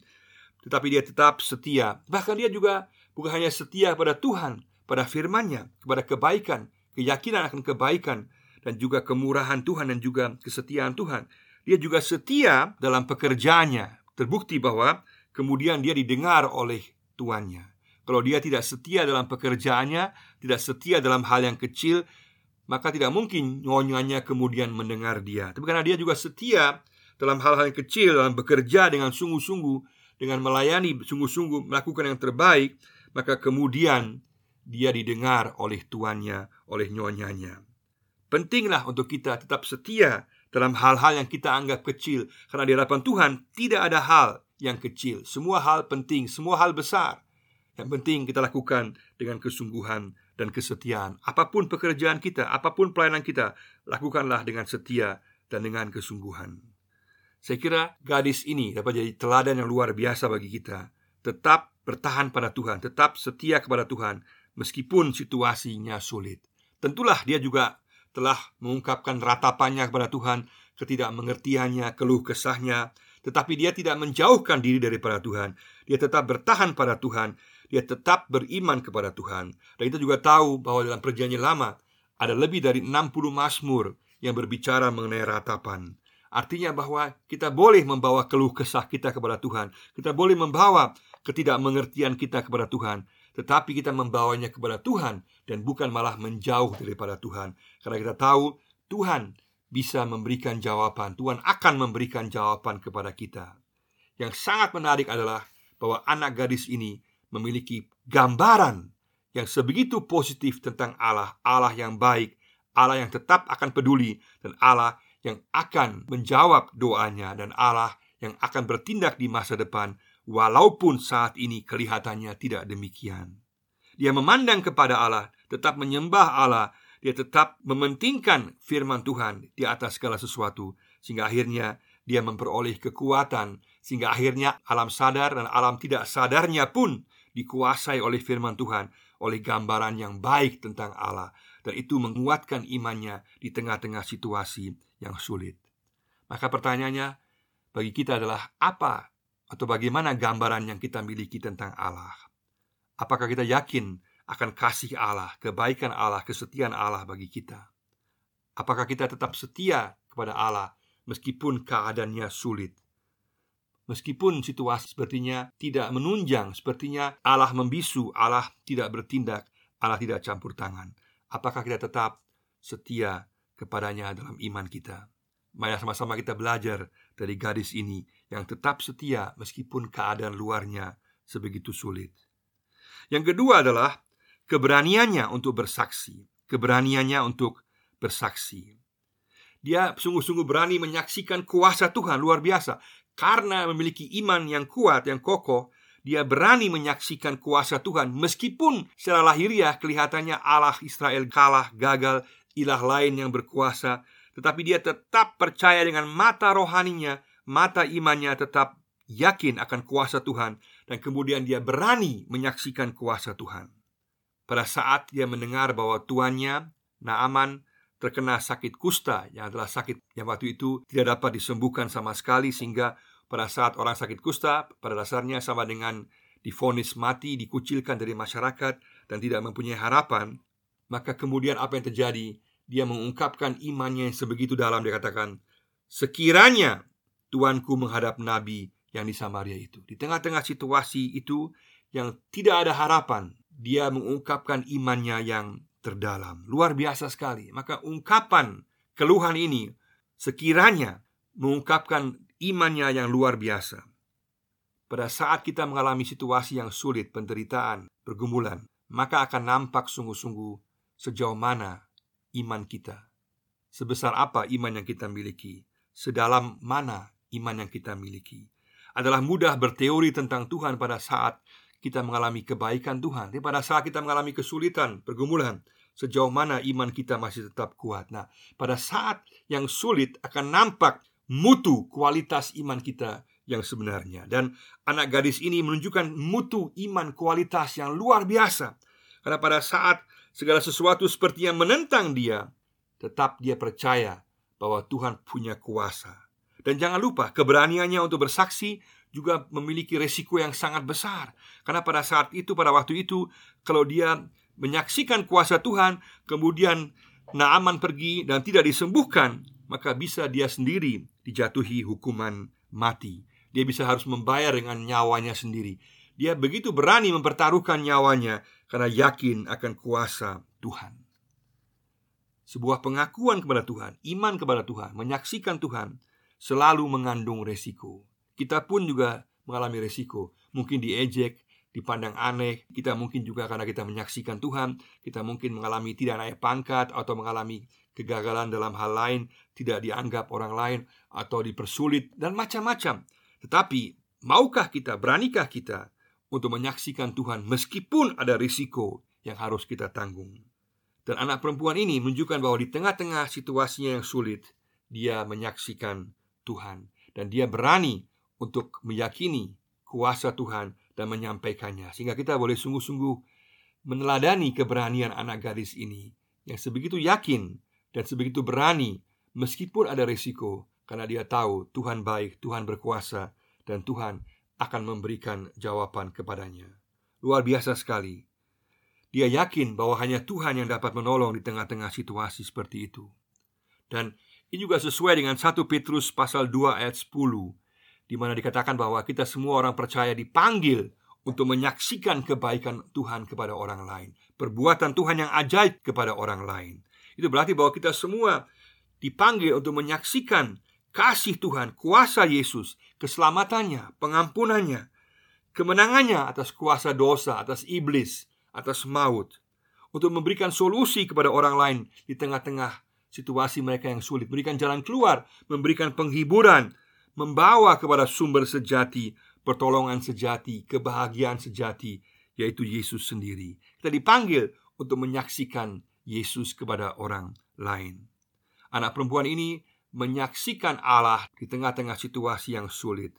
tetapi 0.66 0.86
dia 0.92 1.02
tetap 1.04 1.40
setia. 1.44 2.00
Bahkan 2.08 2.36
dia 2.40 2.48
juga 2.52 2.88
bukan 3.16 3.40
hanya 3.40 3.50
setia 3.52 3.96
pada 3.96 4.16
Tuhan, 4.16 4.64
pada 4.84 5.06
firman-Nya, 5.06 5.68
kepada 5.82 6.02
kebaikan, 6.04 6.70
keyakinan 6.96 7.48
akan 7.48 7.60
kebaikan 7.62 8.28
dan 8.60 8.76
juga 8.76 9.00
kemurahan 9.00 9.64
Tuhan 9.64 9.88
dan 9.88 9.98
juga 10.04 10.36
kesetiaan 10.42 10.92
Tuhan 10.92 11.28
dia 11.64 11.76
juga 11.76 12.00
setia 12.00 12.74
dalam 12.80 13.04
pekerjaannya. 13.04 14.16
Terbukti 14.16 14.60
bahwa 14.60 15.04
kemudian 15.32 15.80
dia 15.80 15.96
didengar 15.96 16.48
oleh 16.48 16.80
tuannya. 17.16 17.68
Kalau 18.04 18.20
dia 18.24 18.42
tidak 18.42 18.64
setia 18.66 19.06
dalam 19.06 19.30
pekerjaannya, 19.30 20.10
tidak 20.42 20.60
setia 20.60 20.98
dalam 20.98 21.22
hal 21.28 21.46
yang 21.46 21.54
kecil, 21.54 22.02
maka 22.66 22.90
tidak 22.90 23.12
mungkin 23.14 23.62
nyonyanya 23.62 24.24
kemudian 24.26 24.72
mendengar 24.72 25.22
dia. 25.22 25.54
Tapi 25.54 25.62
karena 25.62 25.84
dia 25.84 25.94
juga 25.94 26.18
setia 26.18 26.82
dalam 27.20 27.38
hal-hal 27.38 27.70
yang 27.70 27.78
kecil, 27.78 28.18
dalam 28.18 28.34
bekerja 28.34 28.90
dengan 28.90 29.12
sungguh-sungguh, 29.14 29.78
dengan 30.20 30.44
melayani 30.44 31.00
sungguh-sungguh, 31.00 31.72
melakukan 31.72 32.12
yang 32.12 32.20
terbaik, 32.20 32.76
maka 33.16 33.40
kemudian 33.40 34.20
dia 34.68 34.92
didengar 34.92 35.56
oleh 35.56 35.80
tuannya, 35.88 36.52
oleh 36.68 36.92
nyonyanya. 36.92 37.64
Pentinglah 38.28 38.86
untuk 38.86 39.08
kita 39.08 39.40
tetap 39.40 39.64
setia 39.64 40.28
dalam 40.52 40.76
hal-hal 40.76 41.18
yang 41.18 41.26
kita 41.26 41.50
anggap 41.50 41.82
kecil, 41.82 42.28
karena 42.52 42.64
di 42.68 42.72
hadapan 42.76 43.00
Tuhan 43.00 43.30
tidak 43.56 43.80
ada 43.90 43.98
hal 44.04 44.28
yang 44.60 44.76
kecil. 44.78 45.24
Semua 45.26 45.58
hal 45.58 45.88
penting, 45.88 46.28
semua 46.28 46.60
hal 46.60 46.76
besar. 46.76 47.24
Yang 47.74 47.88
penting 47.96 48.18
kita 48.28 48.44
lakukan 48.44 48.94
dengan 49.16 49.40
kesungguhan 49.40 50.14
dan 50.36 50.48
kesetiaan. 50.52 51.16
Apa 51.24 51.48
pun 51.48 51.66
pekerjaan 51.66 52.20
kita, 52.20 52.46
apa 52.46 52.76
pun 52.76 52.92
pelayanan 52.92 53.24
kita, 53.24 53.56
lakukanlah 53.88 54.44
dengan 54.44 54.68
setia 54.68 55.24
dan 55.48 55.64
dengan 55.64 55.88
kesungguhan. 55.88 56.69
Saya 57.40 57.56
kira 57.56 57.82
gadis 58.04 58.44
ini 58.44 58.76
dapat 58.76 59.00
jadi 59.00 59.10
teladan 59.16 59.64
yang 59.64 59.68
luar 59.68 59.96
biasa 59.96 60.28
bagi 60.28 60.52
kita. 60.52 60.92
Tetap 61.24 61.72
bertahan 61.88 62.28
pada 62.28 62.52
Tuhan, 62.52 62.84
tetap 62.84 63.16
setia 63.16 63.64
kepada 63.64 63.88
Tuhan, 63.88 64.20
meskipun 64.60 65.16
situasinya 65.16 65.96
sulit. 65.98 66.44
Tentulah 66.80 67.24
dia 67.24 67.40
juga 67.40 67.80
telah 68.12 68.36
mengungkapkan 68.60 69.20
ratapannya 69.20 69.88
kepada 69.88 70.12
Tuhan, 70.12 70.48
ketidakmengertiannya, 70.76 71.96
keluh 71.96 72.20
kesahnya, 72.20 72.92
tetapi 73.20 73.56
dia 73.56 73.72
tidak 73.72 74.00
menjauhkan 74.00 74.64
diri 74.64 74.80
daripada 74.80 75.20
Tuhan. 75.20 75.56
Dia 75.84 76.00
tetap 76.00 76.24
bertahan 76.28 76.72
pada 76.72 76.96
Tuhan, 76.96 77.36
dia 77.68 77.84
tetap 77.84 78.28
beriman 78.32 78.80
kepada 78.80 79.12
Tuhan. 79.12 79.52
Dan 79.76 79.84
kita 79.88 80.00
juga 80.00 80.20
tahu 80.20 80.60
bahwa 80.60 80.88
dalam 80.88 81.00
perjanjian 81.04 81.40
lama 81.40 81.76
ada 82.20 82.34
lebih 82.36 82.64
dari 82.64 82.80
60 82.80 83.32
mazmur 83.32 83.96
yang 84.20 84.36
berbicara 84.36 84.92
mengenai 84.92 85.24
ratapan. 85.24 85.99
Artinya 86.30 86.70
bahwa 86.70 87.10
kita 87.26 87.50
boleh 87.50 87.82
membawa 87.82 88.30
keluh 88.30 88.54
kesah 88.54 88.86
kita 88.86 89.10
kepada 89.10 89.42
Tuhan. 89.42 89.74
Kita 89.98 90.14
boleh 90.14 90.38
membawa 90.38 90.94
ketidakmengertian 91.26 92.14
kita 92.14 92.46
kepada 92.46 92.70
Tuhan. 92.70 93.02
Tetapi 93.34 93.74
kita 93.74 93.90
membawanya 93.90 94.50
kepada 94.50 94.78
Tuhan 94.78 95.26
dan 95.50 95.58
bukan 95.66 95.90
malah 95.90 96.14
menjauh 96.14 96.78
daripada 96.78 97.18
Tuhan. 97.18 97.58
Karena 97.82 97.96
kita 97.98 98.14
tahu 98.14 98.54
Tuhan 98.86 99.34
bisa 99.70 100.06
memberikan 100.06 100.62
jawaban. 100.62 101.18
Tuhan 101.18 101.42
akan 101.42 101.74
memberikan 101.78 102.30
jawaban 102.30 102.78
kepada 102.78 103.10
kita. 103.10 103.58
Yang 104.18 104.38
sangat 104.38 104.70
menarik 104.70 105.10
adalah 105.10 105.42
bahwa 105.82 106.02
anak 106.06 106.38
gadis 106.38 106.70
ini 106.70 107.02
memiliki 107.34 107.90
gambaran 108.06 108.90
yang 109.34 109.46
sebegitu 109.46 110.06
positif 110.06 110.58
tentang 110.58 110.98
Allah, 110.98 111.38
Allah 111.46 111.70
yang 111.74 111.96
baik, 111.96 112.34
Allah 112.74 112.98
yang 113.02 113.10
tetap 113.10 113.46
akan 113.46 113.70
peduli, 113.70 114.18
dan 114.42 114.58
Allah 114.58 114.98
yang 115.20 115.44
akan 115.52 116.08
menjawab 116.08 116.72
doanya 116.72 117.36
dan 117.36 117.52
Allah 117.56 117.96
yang 118.20 118.36
akan 118.40 118.68
bertindak 118.68 119.16
di 119.16 119.28
masa 119.28 119.56
depan 119.56 119.96
walaupun 120.28 121.00
saat 121.00 121.36
ini 121.40 121.64
kelihatannya 121.64 122.32
tidak 122.36 122.68
demikian. 122.68 123.40
Dia 124.00 124.16
memandang 124.16 124.64
kepada 124.64 125.00
Allah, 125.00 125.28
tetap 125.52 125.76
menyembah 125.76 126.40
Allah, 126.40 126.72
dia 127.04 127.12
tetap 127.16 127.56
mementingkan 127.64 128.56
firman 128.60 129.04
Tuhan 129.04 129.52
di 129.56 129.64
atas 129.64 129.96
segala 129.96 130.20
sesuatu 130.20 130.76
sehingga 131.00 131.28
akhirnya 131.28 131.80
dia 132.04 132.20
memperoleh 132.20 132.76
kekuatan 132.80 133.60
sehingga 133.80 134.12
akhirnya 134.12 134.60
alam 134.68 134.92
sadar 134.92 135.36
dan 135.36 135.48
alam 135.48 135.80
tidak 135.80 136.04
sadarnya 136.04 136.72
pun 136.72 137.04
dikuasai 137.32 138.00
oleh 138.04 138.20
firman 138.20 138.56
Tuhan, 138.56 138.92
oleh 139.20 139.40
gambaran 139.40 139.96
yang 139.96 140.20
baik 140.20 140.60
tentang 140.60 140.92
Allah. 140.96 141.32
Dan 141.60 141.76
itu 141.76 142.00
menguatkan 142.00 142.64
imannya 142.64 143.20
di 143.36 143.52
tengah-tengah 143.52 144.00
situasi 144.00 144.89
yang 145.00 145.16
sulit. 145.16 145.56
Maka 146.30 146.46
pertanyaannya 146.46 147.18
bagi 147.74 147.90
kita 147.90 148.20
adalah 148.20 148.54
apa 148.62 149.10
atau 149.50 149.66
bagaimana 149.66 150.14
gambaran 150.14 150.70
yang 150.70 150.78
kita 150.78 151.02
miliki 151.02 151.42
tentang 151.42 151.74
Allah? 151.74 152.14
Apakah 153.00 153.26
kita 153.26 153.42
yakin 153.42 153.98
akan 154.30 154.54
kasih 154.54 154.94
Allah, 154.94 155.34
kebaikan 155.42 155.90
Allah, 155.90 156.22
kesetiaan 156.22 156.70
Allah 156.70 157.02
bagi 157.02 157.26
kita? 157.26 157.58
Apakah 158.54 158.84
kita 158.84 159.10
tetap 159.10 159.34
setia 159.34 159.96
kepada 160.06 160.36
Allah 160.36 160.76
meskipun 161.08 161.66
keadaannya 161.66 162.28
sulit? 162.30 162.76
Meskipun 163.90 164.46
situasi 164.46 164.94
sepertinya 164.94 165.50
tidak 165.58 165.90
menunjang, 165.90 166.54
sepertinya 166.54 167.18
Allah 167.26 167.50
membisu, 167.50 168.14
Allah 168.14 168.46
tidak 168.62 168.94
bertindak, 168.94 169.50
Allah 169.82 169.98
tidak 169.98 170.22
campur 170.22 170.54
tangan. 170.54 170.94
Apakah 171.26 171.66
kita 171.66 171.90
tetap 171.90 172.22
setia 172.62 173.26
kepadanya 173.60 174.16
dalam 174.16 174.40
iman 174.40 174.64
kita. 174.64 175.12
Mari 175.60 175.76
sama-sama 175.76 176.16
kita 176.16 176.32
belajar 176.32 176.88
dari 177.12 177.36
gadis 177.36 177.76
ini 177.76 178.00
yang 178.32 178.48
tetap 178.48 178.80
setia 178.80 179.36
meskipun 179.36 179.92
keadaan 179.92 180.32
luarnya 180.32 180.96
sebegitu 181.28 181.76
sulit. 181.76 182.16
Yang 183.12 183.34
kedua 183.34 183.60
adalah 183.60 184.00
keberaniannya 184.48 185.28
untuk 185.28 185.60
bersaksi, 185.60 186.24
keberaniannya 186.48 187.20
untuk 187.20 187.66
bersaksi. 188.00 188.80
Dia 189.60 189.92
sungguh-sungguh 189.92 190.46
berani 190.48 190.80
menyaksikan 190.80 191.44
kuasa 191.44 191.92
Tuhan 191.92 192.16
luar 192.16 192.40
biasa 192.40 192.80
karena 193.12 193.68
memiliki 193.68 194.08
iman 194.24 194.48
yang 194.48 194.64
kuat, 194.64 195.04
yang 195.04 195.20
kokoh. 195.20 195.68
Dia 196.00 196.24
berani 196.24 196.72
menyaksikan 196.72 197.36
kuasa 197.36 197.84
Tuhan 197.84 198.08
meskipun 198.16 198.88
secara 198.96 199.20
lahiriah 199.20 199.76
kelihatannya 199.76 200.40
Allah 200.40 200.72
Israel 200.80 201.28
kalah, 201.28 201.68
gagal, 201.76 202.24
ilah 202.62 202.80
lain 202.80 203.18
yang 203.20 203.30
berkuasa, 203.32 204.04
tetapi 204.36 204.60
dia 204.62 204.78
tetap 204.78 205.36
percaya 205.40 205.82
dengan 205.82 206.06
mata 206.06 206.52
rohaninya, 206.54 207.20
mata 207.48 207.82
imannya 207.82 208.36
tetap 208.38 208.78
yakin 209.10 209.58
akan 209.58 209.82
kuasa 209.82 210.22
Tuhan, 210.22 210.62
dan 210.86 210.98
kemudian 211.02 211.42
dia 211.42 211.58
berani 211.58 212.24
menyaksikan 212.30 212.94
kuasa 212.94 213.34
Tuhan. 213.34 213.74
Pada 214.46 214.66
saat 214.66 215.10
dia 215.10 215.26
mendengar 215.26 215.74
bahwa 215.74 216.02
tuannya, 216.06 216.70
Naaman, 217.02 217.64
terkena 218.00 218.40
sakit 218.40 218.80
kusta 218.80 219.28
yang 219.30 219.52
adalah 219.52 219.68
sakit 219.68 220.16
yang 220.16 220.26
waktu 220.26 220.56
itu 220.56 220.82
tidak 220.88 221.16
dapat 221.18 221.36
disembuhkan 221.36 221.92
sama 221.92 222.16
sekali 222.16 222.48
sehingga 222.48 222.96
pada 223.28 223.46
saat 223.46 223.76
orang 223.76 223.94
sakit 223.94 224.18
kusta 224.18 224.66
pada 224.80 224.96
dasarnya 224.98 225.38
sama 225.44 225.68
dengan 225.68 226.08
difonis 226.40 226.96
mati, 226.96 227.36
dikucilkan 227.36 228.00
dari 228.00 228.16
masyarakat 228.16 228.74
dan 229.06 229.18
tidak 229.20 229.44
mempunyai 229.44 229.76
harapan, 229.76 230.40
maka 230.88 231.14
kemudian 231.14 231.60
apa 231.60 231.76
yang 231.78 231.86
terjadi? 231.92 232.40
Dia 232.70 232.86
mengungkapkan 232.86 233.58
imannya 233.58 234.14
yang 234.14 234.16
sebegitu 234.16 234.54
dalam 234.54 234.86
Dia 234.86 235.02
katakan 235.02 235.42
Sekiranya 235.90 236.86
Tuanku 237.34 237.74
menghadap 237.74 238.22
Nabi 238.22 238.70
yang 238.94 239.10
di 239.10 239.14
Samaria 239.14 239.58
itu 239.58 239.82
Di 239.82 239.98
tengah-tengah 239.98 240.46
situasi 240.46 241.18
itu 241.18 241.50
yang 241.90 242.14
tidak 242.30 242.62
ada 242.66 242.78
harapan 242.78 243.34
Dia 243.50 243.90
mengungkapkan 243.90 244.62
imannya 244.70 245.26
yang 245.26 245.46
terdalam. 245.80 246.44
Luar 246.46 246.76
biasa 246.76 247.08
sekali. 247.08 247.50
Maka 247.50 247.82
ungkapan 247.82 248.62
keluhan 248.94 249.34
ini 249.34 249.72
Sekiranya 250.20 251.00
mengungkapkan 251.40 252.20
imannya 252.44 252.92
yang 252.92 253.08
luar 253.08 253.40
biasa. 253.40 253.80
Pada 254.84 255.08
saat 255.08 255.40
kita 255.40 255.64
mengalami 255.64 256.04
situasi 256.04 256.60
yang 256.60 256.68
sulit, 256.68 257.08
penderitaan, 257.08 257.88
pergumulan, 258.04 258.68
maka 258.92 259.24
akan 259.24 259.48
nampak 259.48 259.88
sungguh-sungguh 259.88 260.60
sejauh 261.00 261.38
mana 261.38 261.88
iman 262.36 262.66
kita. 262.66 263.10
Sebesar 263.70 264.14
apa 264.18 264.46
iman 264.50 264.82
yang 264.82 264.86
kita 264.86 265.06
miliki, 265.06 265.62
sedalam 265.94 266.58
mana 266.58 267.14
iman 267.34 267.62
yang 267.66 267.70
kita 267.70 267.94
miliki. 267.94 268.50
Adalah 268.98 269.22
mudah 269.22 269.54
berteori 269.54 270.10
tentang 270.10 270.50
Tuhan 270.50 270.74
pada 270.74 270.98
saat 270.98 271.38
kita 271.78 272.02
mengalami 272.02 272.42
kebaikan 272.42 272.98
Tuhan, 272.98 273.30
tapi 273.30 273.40
pada 273.40 273.62
saat 273.62 273.86
kita 273.86 274.02
mengalami 274.02 274.34
kesulitan, 274.34 275.00
pergumulan, 275.00 275.62
sejauh 275.94 276.28
mana 276.28 276.58
iman 276.60 276.90
kita 276.90 277.16
masih 277.16 277.48
tetap 277.48 277.78
kuat. 277.78 278.10
Nah, 278.10 278.26
pada 278.58 278.74
saat 278.74 279.22
yang 279.46 279.70
sulit 279.70 280.18
akan 280.20 280.50
nampak 280.50 281.06
mutu 281.30 281.86
kualitas 281.86 282.50
iman 282.58 282.82
kita 282.82 283.22
yang 283.46 283.62
sebenarnya. 283.62 284.26
Dan 284.26 284.54
anak 284.86 285.10
gadis 285.10 285.38
ini 285.42 285.62
menunjukkan 285.62 286.14
mutu 286.14 286.74
iman 286.90 287.14
kualitas 287.14 287.78
yang 287.78 287.94
luar 287.94 288.26
biasa. 288.26 288.78
Karena 289.20 289.38
pada 289.42 289.58
saat 289.60 290.02
segala 290.30 290.62
sesuatu 290.62 291.06
seperti 291.06 291.46
yang 291.50 291.58
menentang 291.58 292.14
dia, 292.14 292.50
tetap 293.00 293.40
dia 293.42 293.56
percaya 293.56 294.22
bahwa 294.60 294.84
Tuhan 294.84 295.24
punya 295.24 295.56
kuasa. 295.56 296.30
Dan 296.60 296.76
jangan 296.76 297.00
lupa, 297.00 297.32
keberaniannya 297.32 298.00
untuk 298.04 298.28
bersaksi 298.28 298.84
juga 299.10 299.48
memiliki 299.50 299.96
resiko 299.96 300.38
yang 300.38 300.52
sangat 300.52 300.84
besar. 300.84 301.32
Karena 301.64 301.80
pada 301.80 302.04
saat 302.04 302.30
itu, 302.36 302.52
pada 302.52 302.70
waktu 302.70 303.02
itu, 303.02 303.26
kalau 303.64 303.82
dia 303.82 304.28
menyaksikan 304.60 305.24
kuasa 305.24 305.58
Tuhan, 305.64 306.04
kemudian 306.28 306.92
Naaman 307.30 307.78
pergi 307.78 308.26
dan 308.26 308.42
tidak 308.42 308.66
disembuhkan, 308.66 309.46
maka 309.70 309.94
bisa 309.94 310.26
dia 310.26 310.50
sendiri 310.50 311.06
dijatuhi 311.22 311.86
hukuman 311.86 312.50
mati. 312.74 313.22
Dia 313.54 313.62
bisa 313.62 313.86
harus 313.86 314.02
membayar 314.06 314.50
dengan 314.50 314.82
nyawanya 314.82 315.34
sendiri. 315.34 315.78
Dia 316.20 316.36
begitu 316.36 316.76
berani 316.76 317.16
mempertaruhkan 317.16 317.80
nyawanya 317.80 318.44
karena 318.68 318.92
yakin 318.92 319.48
akan 319.48 319.72
kuasa 319.72 320.44
Tuhan. 320.60 321.00
Sebuah 322.44 322.84
pengakuan 322.84 323.40
kepada 323.40 323.64
Tuhan, 323.64 323.96
iman 324.04 324.36
kepada 324.36 324.68
Tuhan, 324.68 324.92
menyaksikan 324.92 325.56
Tuhan 325.56 325.96
selalu 326.36 326.84
mengandung 326.92 327.40
resiko. 327.40 328.04
Kita 328.36 328.68
pun 328.68 328.84
juga 328.84 329.24
mengalami 329.48 329.80
resiko, 329.80 330.36
mungkin 330.52 330.84
diejek, 330.84 331.40
dipandang 331.72 332.12
aneh. 332.12 332.68
Kita 332.68 332.92
mungkin 332.92 333.24
juga 333.24 333.48
karena 333.48 333.64
kita 333.64 333.88
menyaksikan 333.88 334.44
Tuhan, 334.44 334.76
kita 335.00 335.24
mungkin 335.24 335.56
mengalami 335.56 335.96
tidak 335.96 336.20
naik 336.20 336.36
pangkat 336.36 336.92
atau 336.92 337.16
mengalami 337.16 337.64
kegagalan 337.96 338.52
dalam 338.52 338.76
hal 338.76 338.92
lain, 338.92 339.20
tidak 339.56 339.80
dianggap 339.80 340.28
orang 340.36 340.52
lain 340.52 340.80
atau 341.16 341.40
dipersulit 341.40 342.12
dan 342.12 342.36
macam-macam. 342.36 343.08
Tetapi 343.40 343.80
maukah 344.28 344.68
kita, 344.68 345.00
beranikah 345.00 345.48
kita 345.48 345.88
untuk 346.30 346.54
menyaksikan 346.54 347.12
Tuhan 347.12 347.44
meskipun 347.44 348.16
ada 348.16 348.38
risiko 348.38 349.02
yang 349.26 349.36
harus 349.36 349.66
kita 349.66 349.90
tanggung? 349.90 350.34
Dan 351.02 351.18
anak 351.18 351.42
perempuan 351.42 351.74
ini 351.74 351.98
menunjukkan 351.98 352.38
bahwa 352.38 352.56
di 352.60 352.70
tengah-tengah 352.70 353.26
situasinya 353.26 353.98
yang 353.98 354.06
sulit, 354.06 354.46
dia 354.86 355.26
menyaksikan 355.26 356.12
Tuhan. 356.46 356.86
Dan 357.10 357.26
dia 357.26 357.50
berani 357.50 358.06
untuk 358.38 358.78
meyakini 358.86 359.50
kuasa 359.82 360.32
Tuhan 360.38 360.78
dan 360.94 361.06
menyampaikannya. 361.10 361.90
Sehingga 361.90 362.14
kita 362.14 362.38
boleh 362.38 362.54
sungguh-sungguh 362.54 363.14
meneladani 363.90 364.54
keberanian 364.54 365.10
anak 365.10 365.50
gadis 365.50 365.74
ini 365.74 366.12
yang 366.46 366.60
sebegitu 366.60 367.00
yakin 367.00 367.58
dan 367.90 368.04
sebegitu 368.06 368.46
berani 368.46 369.02
meskipun 369.34 369.90
ada 369.90 370.06
risiko. 370.06 370.70
Karena 370.86 371.06
dia 371.06 371.22
tahu 371.22 371.70
Tuhan 371.70 372.02
baik, 372.02 372.42
Tuhan 372.42 372.66
berkuasa 372.66 373.30
dan 373.62 373.86
Tuhan 373.86 374.26
akan 374.60 374.82
memberikan 374.84 375.48
jawaban 375.56 376.12
kepadanya. 376.12 376.68
Luar 377.24 377.40
biasa 377.40 377.72
sekali. 377.72 378.28
Dia 379.10 379.26
yakin 379.26 379.74
bahwa 379.74 379.98
hanya 379.98 380.22
Tuhan 380.22 380.60
yang 380.60 380.68
dapat 380.70 380.94
menolong 380.94 381.34
di 381.34 381.42
tengah-tengah 381.42 381.90
situasi 381.90 382.46
seperti 382.46 382.86
itu. 382.86 383.08
Dan 383.90 384.14
ini 384.52 384.62
juga 384.68 384.78
sesuai 384.78 385.18
dengan 385.18 385.34
1 385.34 385.66
Petrus 385.66 386.14
pasal 386.14 386.46
2 386.46 386.78
ayat 386.78 386.94
10 386.94 387.10
di 388.10 388.18
mana 388.18 388.34
dikatakan 388.34 388.74
bahwa 388.74 389.06
kita 389.06 389.22
semua 389.22 389.62
orang 389.62 389.78
percaya 389.78 390.10
dipanggil 390.10 390.90
untuk 391.22 391.46
menyaksikan 391.46 392.26
kebaikan 392.26 392.82
Tuhan 392.90 393.22
kepada 393.22 393.54
orang 393.54 393.86
lain, 393.86 394.10
perbuatan 394.34 394.98
Tuhan 394.98 395.22
yang 395.22 395.30
ajaib 395.30 395.78
kepada 395.86 396.18
orang 396.18 396.42
lain. 396.42 396.82
Itu 397.14 397.30
berarti 397.30 397.54
bahwa 397.54 397.70
kita 397.70 397.94
semua 397.94 398.50
dipanggil 398.98 399.54
untuk 399.54 399.78
menyaksikan 399.78 400.58
kasih 400.90 401.38
Tuhan, 401.38 401.78
kuasa 401.78 402.26
Yesus, 402.26 402.74
keselamatannya, 403.00 403.96
pengampunannya, 403.96 404.92
kemenangannya 405.56 406.20
atas 406.20 406.52
kuasa 406.52 406.92
dosa, 406.92 407.40
atas 407.40 407.64
iblis, 407.64 408.28
atas 408.52 408.84
maut, 408.84 409.40
untuk 409.90 410.12
memberikan 410.12 410.52
solusi 410.52 411.08
kepada 411.08 411.32
orang 411.32 411.56
lain 411.56 411.78
di 412.06 412.14
tengah-tengah 412.14 412.84
situasi 413.10 413.64
mereka 413.64 413.90
yang 413.90 414.04
sulit, 414.04 414.30
memberikan 414.30 414.54
jalan 414.54 414.84
keluar, 414.86 415.26
memberikan 415.50 415.90
penghiburan, 415.96 416.70
membawa 417.18 417.74
kepada 417.80 418.06
sumber 418.06 418.46
sejati, 418.46 419.16
pertolongan 419.42 419.98
sejati, 419.98 420.62
kebahagiaan 420.68 421.42
sejati, 421.42 421.98
yaitu 422.38 422.62
Yesus 422.62 423.10
sendiri. 423.10 423.58
Kita 423.82 423.90
dipanggil 423.90 424.54
untuk 424.78 425.02
menyaksikan 425.02 425.82
Yesus 426.06 426.54
kepada 426.54 426.94
orang 426.96 427.34
lain. 427.58 428.06
Anak 428.70 428.94
perempuan 428.94 429.26
ini 429.26 429.60
menyaksikan 429.90 430.78
Allah 430.80 431.26
di 431.34 431.50
tengah-tengah 431.50 431.98
situasi 431.98 432.54
yang 432.54 432.70
sulit 432.70 433.14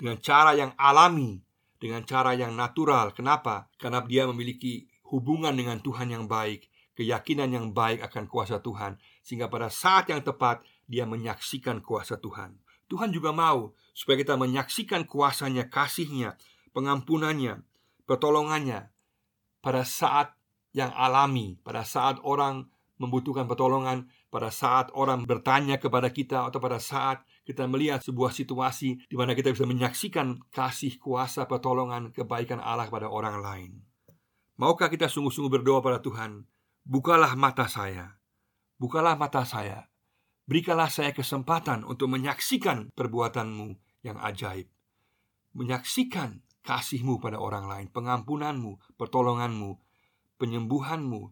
dengan 0.00 0.16
cara 0.16 0.56
yang 0.56 0.72
alami, 0.80 1.44
dengan 1.76 2.04
cara 2.08 2.32
yang 2.32 2.56
natural. 2.56 3.12
Kenapa? 3.12 3.68
Karena 3.76 4.00
dia 4.04 4.24
memiliki 4.24 4.88
hubungan 5.12 5.52
dengan 5.52 5.80
Tuhan 5.84 6.08
yang 6.08 6.24
baik, 6.24 6.68
keyakinan 6.96 7.52
yang 7.52 7.66
baik 7.76 8.00
akan 8.08 8.24
kuasa 8.24 8.64
Tuhan, 8.64 8.96
sehingga 9.20 9.52
pada 9.52 9.68
saat 9.68 10.08
yang 10.08 10.24
tepat 10.24 10.64
dia 10.88 11.04
menyaksikan 11.04 11.84
kuasa 11.84 12.16
Tuhan. 12.16 12.56
Tuhan 12.90 13.14
juga 13.14 13.30
mau 13.30 13.76
supaya 13.94 14.18
kita 14.18 14.34
menyaksikan 14.40 15.06
kuasanya, 15.06 15.70
kasihnya, 15.70 16.34
pengampunannya, 16.72 17.62
pertolongannya 18.08 18.90
pada 19.62 19.84
saat 19.86 20.34
yang 20.72 20.90
alami, 20.96 21.60
pada 21.62 21.84
saat 21.86 22.18
orang 22.24 22.66
membutuhkan 22.98 23.46
pertolongan, 23.46 24.10
pada 24.30 24.48
saat 24.54 24.94
orang 24.94 25.26
bertanya 25.26 25.76
kepada 25.76 26.08
kita 26.08 26.46
atau 26.46 26.62
pada 26.62 26.78
saat 26.78 27.26
kita 27.42 27.66
melihat 27.66 27.98
sebuah 28.00 28.30
situasi 28.30 29.10
di 29.10 29.16
mana 29.18 29.34
kita 29.34 29.50
bisa 29.50 29.66
menyaksikan 29.66 30.38
kasih, 30.54 30.96
kuasa, 31.02 31.50
pertolongan, 31.50 32.14
kebaikan 32.14 32.62
Allah 32.62 32.86
kepada 32.86 33.10
orang 33.10 33.42
lain. 33.42 33.70
Maukah 34.56 34.86
kita 34.86 35.10
sungguh-sungguh 35.10 35.60
berdoa 35.60 35.82
pada 35.82 35.98
Tuhan, 35.98 36.46
bukalah 36.86 37.34
mata 37.34 37.66
saya, 37.66 38.16
bukalah 38.78 39.18
mata 39.18 39.42
saya 39.42 39.90
Berikanlah 40.50 40.90
saya 40.90 41.14
kesempatan 41.14 41.86
untuk 41.86 42.10
menyaksikan 42.10 42.90
perbuatanmu 42.98 43.78
yang 44.02 44.18
ajaib 44.18 44.66
Menyaksikan 45.54 46.42
kasihmu 46.66 47.22
pada 47.22 47.38
orang 47.38 47.70
lain 47.70 47.86
Pengampunanmu, 47.94 48.98
pertolonganmu, 48.98 49.78
penyembuhanmu 50.42 51.22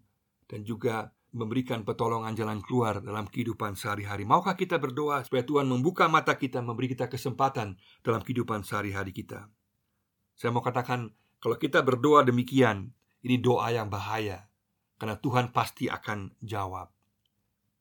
Dan 0.47 0.63
juga 0.63 1.11
memberikan 1.39 1.87
pertolongan 1.87 2.35
jalan 2.35 2.59
keluar 2.59 2.99
dalam 2.99 3.31
kehidupan 3.31 3.79
sehari-hari 3.79 4.27
Maukah 4.27 4.59
kita 4.59 4.83
berdoa 4.83 5.23
supaya 5.23 5.47
Tuhan 5.47 5.71
membuka 5.71 6.11
mata 6.11 6.35
kita 6.35 6.59
Memberi 6.59 6.91
kita 6.91 7.07
kesempatan 7.07 7.79
dalam 8.03 8.21
kehidupan 8.27 8.67
sehari-hari 8.67 9.15
kita 9.15 9.47
Saya 10.35 10.51
mau 10.51 10.61
katakan 10.61 11.15
kalau 11.39 11.55
kita 11.55 11.87
berdoa 11.87 12.27
demikian 12.27 12.91
Ini 13.23 13.39
doa 13.39 13.71
yang 13.71 13.87
bahaya 13.87 14.51
Karena 14.99 15.15
Tuhan 15.15 15.55
pasti 15.55 15.87
akan 15.87 16.35
jawab 16.43 16.91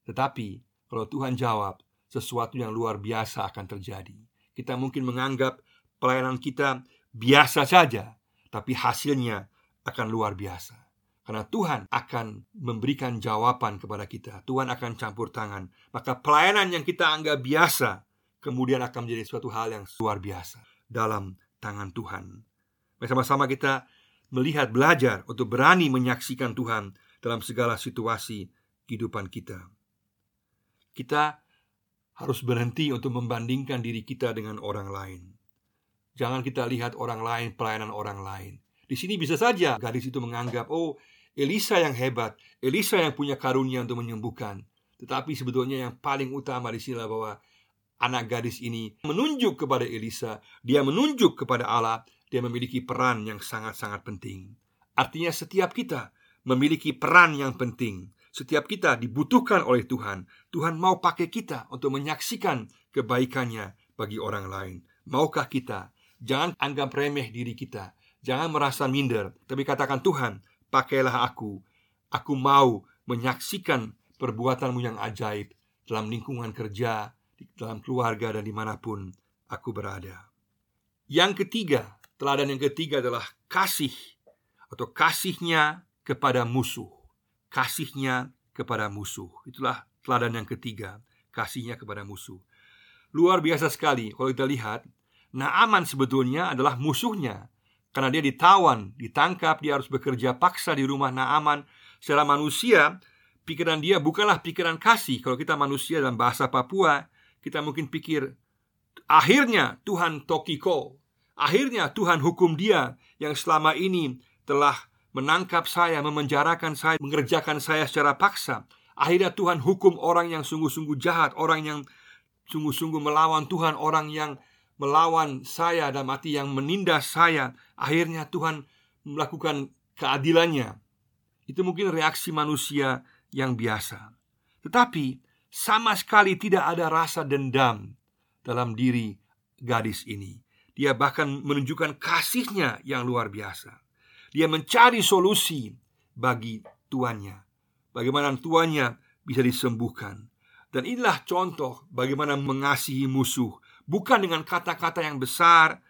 Tetapi 0.05 0.67
kalau 0.87 1.05
Tuhan 1.05 1.35
jawab, 1.35 1.83
sesuatu 2.07 2.55
yang 2.55 2.71
luar 2.71 2.97
biasa 2.97 3.51
akan 3.51 3.65
terjadi. 3.67 4.15
Kita 4.55 4.79
mungkin 4.79 5.03
menganggap 5.03 5.59
pelayanan 5.99 6.39
kita 6.39 6.81
biasa 7.11 7.67
saja, 7.67 8.15
tapi 8.47 8.71
hasilnya 8.71 9.51
akan 9.83 10.07
luar 10.07 10.33
biasa. 10.33 10.86
Karena 11.27 11.43
Tuhan 11.43 11.91
akan 11.91 12.55
memberikan 12.55 13.19
jawaban 13.19 13.83
kepada 13.83 14.07
kita. 14.07 14.47
Tuhan 14.47 14.71
akan 14.71 14.95
campur 14.95 15.27
tangan. 15.27 15.67
Maka 15.91 16.23
pelayanan 16.23 16.71
yang 16.71 16.87
kita 16.87 17.03
anggap 17.03 17.43
biasa 17.43 18.07
kemudian 18.39 18.79
akan 18.79 19.03
menjadi 19.03 19.27
suatu 19.27 19.51
hal 19.51 19.75
yang 19.75 19.83
luar 19.99 20.23
biasa 20.23 20.63
dalam 20.87 21.35
tangan 21.59 21.91
Tuhan. 21.91 22.47
Bersama-sama 22.95 23.43
kita 23.51 23.83
melihat 24.31 24.71
belajar 24.71 25.27
untuk 25.27 25.51
berani 25.51 25.91
menyaksikan 25.91 26.55
Tuhan 26.55 26.95
dalam 27.19 27.43
segala 27.43 27.75
situasi 27.75 28.47
kehidupan 28.87 29.27
kita 29.27 29.67
kita 30.97 31.37
harus 32.17 32.41
berhenti 32.41 32.89
untuk 32.89 33.13
membandingkan 33.13 33.85
diri 33.85 34.01
kita 34.01 34.33
dengan 34.33 34.57
orang 34.57 34.89
lain. 34.89 35.21
Jangan 36.17 36.41
kita 36.41 36.65
lihat 36.65 36.97
orang 36.97 37.21
lain, 37.21 37.53
pelayanan 37.53 37.93
orang 37.93 38.25
lain. 38.25 38.57
Di 38.89 38.97
sini 38.97 39.21
bisa 39.21 39.37
saja 39.37 39.77
gadis 39.77 40.09
itu 40.09 40.17
menganggap, 40.17 40.73
oh 40.73 40.97
Elisa 41.37 41.77
yang 41.77 41.93
hebat, 41.93 42.33
Elisa 42.57 42.97
yang 42.97 43.13
punya 43.13 43.37
karunia 43.37 43.85
untuk 43.85 44.01
menyembuhkan. 44.01 44.65
Tetapi 44.97 45.37
sebetulnya 45.37 45.85
yang 45.85 45.93
paling 46.01 46.33
utama 46.33 46.73
di 46.73 46.81
sini 46.81 46.97
bahwa 46.97 47.37
anak 48.01 48.25
gadis 48.25 48.57
ini 48.65 48.97
menunjuk 49.05 49.53
kepada 49.61 49.85
Elisa, 49.85 50.41
dia 50.65 50.81
menunjuk 50.81 51.37
kepada 51.45 51.69
Allah, 51.69 52.01
dia 52.33 52.41
memiliki 52.41 52.81
peran 52.81 53.29
yang 53.29 53.37
sangat-sangat 53.37 54.01
penting. 54.01 54.57
Artinya 54.97 55.29
setiap 55.29 55.77
kita 55.77 56.09
memiliki 56.49 56.97
peran 56.97 57.37
yang 57.37 57.53
penting 57.53 58.17
setiap 58.37 58.69
kita 58.69 59.01
dibutuhkan 59.01 59.65
oleh 59.65 59.81
Tuhan. 59.89 60.29
Tuhan 60.53 60.77
mau 60.77 61.01
pakai 61.01 61.25
kita 61.25 61.65
untuk 61.73 61.97
menyaksikan 61.97 62.69
kebaikannya 62.93 63.73
bagi 63.97 64.21
orang 64.21 64.45
lain. 64.45 64.77
Maukah 65.09 65.49
kita? 65.49 65.89
Jangan 66.21 66.53
anggap 66.61 66.93
remeh 66.93 67.33
diri 67.33 67.57
kita. 67.57 67.97
Jangan 68.21 68.53
merasa 68.53 68.85
minder, 68.85 69.33
tapi 69.49 69.65
katakan 69.65 70.05
Tuhan, 70.05 70.45
pakailah 70.71 71.23
aku. 71.27 71.59
Aku 72.11 72.33
mau 72.35 72.87
menyaksikan 73.07 73.95
perbuatanmu 74.15 74.79
yang 74.79 74.97
ajaib 74.99 75.51
dalam 75.87 76.07
lingkungan 76.11 76.51
kerja, 76.55 77.11
dalam 77.55 77.83
keluarga, 77.83 78.39
dan 78.39 78.43
di 78.43 78.55
mana 78.55 78.79
pun 78.79 79.11
aku 79.51 79.69
berada. 79.75 80.31
Yang 81.07 81.47
ketiga, 81.47 81.99
teladan 82.19 82.51
yang 82.51 82.61
ketiga 82.61 82.99
adalah 82.99 83.23
kasih 83.47 83.93
atau 84.67 84.91
kasihnya 84.91 85.87
kepada 86.03 86.43
musuh 86.43 86.97
kasihnya 87.49 88.31
kepada 88.51 88.91
musuh. 88.91 89.31
Itulah 89.47 89.87
teladan 90.03 90.43
yang 90.43 90.47
ketiga, 90.47 90.99
kasihnya 91.31 91.79
kepada 91.79 92.03
musuh. 92.03 92.39
Luar 93.15 93.39
biasa 93.39 93.71
sekali 93.71 94.11
kalau 94.11 94.29
kita 94.31 94.45
lihat, 94.47 94.85
Naaman 95.35 95.83
sebetulnya 95.83 96.55
adalah 96.55 96.79
musuhnya. 96.79 97.51
Karena 97.97 98.13
dia 98.13 98.21
ditawan, 98.21 98.93
ditangkap, 98.93 99.57
dia 99.57 99.73
harus 99.73 99.89
bekerja 99.89 100.37
paksa 100.37 100.77
di 100.77 100.85
rumah 100.85 101.09
Naaman. 101.09 101.65
Secara 101.97 102.21
manusia, 102.21 103.01
pikiran 103.41 103.81
dia 103.81 103.97
bukanlah 103.97 104.45
pikiran 104.45 104.77
kasih. 104.77 105.17
Kalau 105.17 105.33
kita 105.33 105.57
manusia 105.57 105.97
dalam 105.97 106.13
bahasa 106.13 106.45
Papua, 106.45 107.09
kita 107.41 107.57
mungkin 107.65 107.89
pikir, 107.89 108.37
akhirnya 109.09 109.81
Tuhan 109.81 110.29
Tokiko, 110.29 111.01
akhirnya 111.33 111.89
Tuhan 111.89 112.21
hukum 112.21 112.53
dia 112.53 113.01
yang 113.17 113.33
selama 113.33 113.73
ini 113.73 114.21
telah 114.45 114.77
menangkap 115.17 115.65
saya, 115.65 115.97
memenjarakan 116.05 116.77
saya, 116.77 117.01
mengerjakan 117.01 117.57
saya 117.57 117.89
secara 117.89 118.13
paksa. 118.13 118.69
Akhirnya 118.93 119.33
Tuhan 119.33 119.57
hukum 119.65 119.97
orang 119.97 120.37
yang 120.37 120.45
sungguh-sungguh 120.45 121.01
jahat, 121.01 121.33
orang 121.33 121.65
yang 121.65 121.79
sungguh-sungguh 122.45 123.01
melawan 123.01 123.49
Tuhan, 123.49 123.73
orang 123.73 124.13
yang 124.13 124.37
melawan 124.77 125.41
saya 125.43 125.89
dan 125.89 126.05
mati 126.05 126.37
yang 126.37 126.53
menindas 126.53 127.13
saya, 127.13 127.53
akhirnya 127.77 128.29
Tuhan 128.29 128.65
melakukan 129.05 129.73
keadilannya. 129.97 130.77
Itu 131.49 131.65
mungkin 131.65 131.89
reaksi 131.89 132.29
manusia 132.29 133.01
yang 133.33 133.57
biasa. 133.57 134.13
Tetapi 134.61 135.21
sama 135.47 135.97
sekali 135.97 136.37
tidak 136.37 136.63
ada 136.75 136.91
rasa 136.91 137.25
dendam 137.25 137.97
dalam 138.45 138.77
diri 138.77 139.17
gadis 139.57 140.05
ini. 140.05 140.37
Dia 140.77 140.93
bahkan 140.93 141.41
menunjukkan 141.41 141.97
kasihnya 141.97 142.85
yang 142.85 143.01
luar 143.01 143.33
biasa. 143.33 143.81
Dia 144.29 144.45
mencari 144.45 145.01
solusi 145.01 145.73
bagi 146.13 146.61
tuannya. 146.91 147.33
Bagaimana 147.89 148.37
tuannya 148.37 148.93
bisa 149.25 149.41
disembuhkan. 149.41 150.29
Dan 150.69 150.85
inilah 150.85 151.25
contoh 151.25 151.87
bagaimana 151.89 152.37
mengasihi 152.37 153.09
musuh, 153.09 153.57
bukan 153.87 154.19
dengan 154.21 154.43
kata-kata 154.43 155.01
yang 155.01 155.17
besar, 155.17 155.81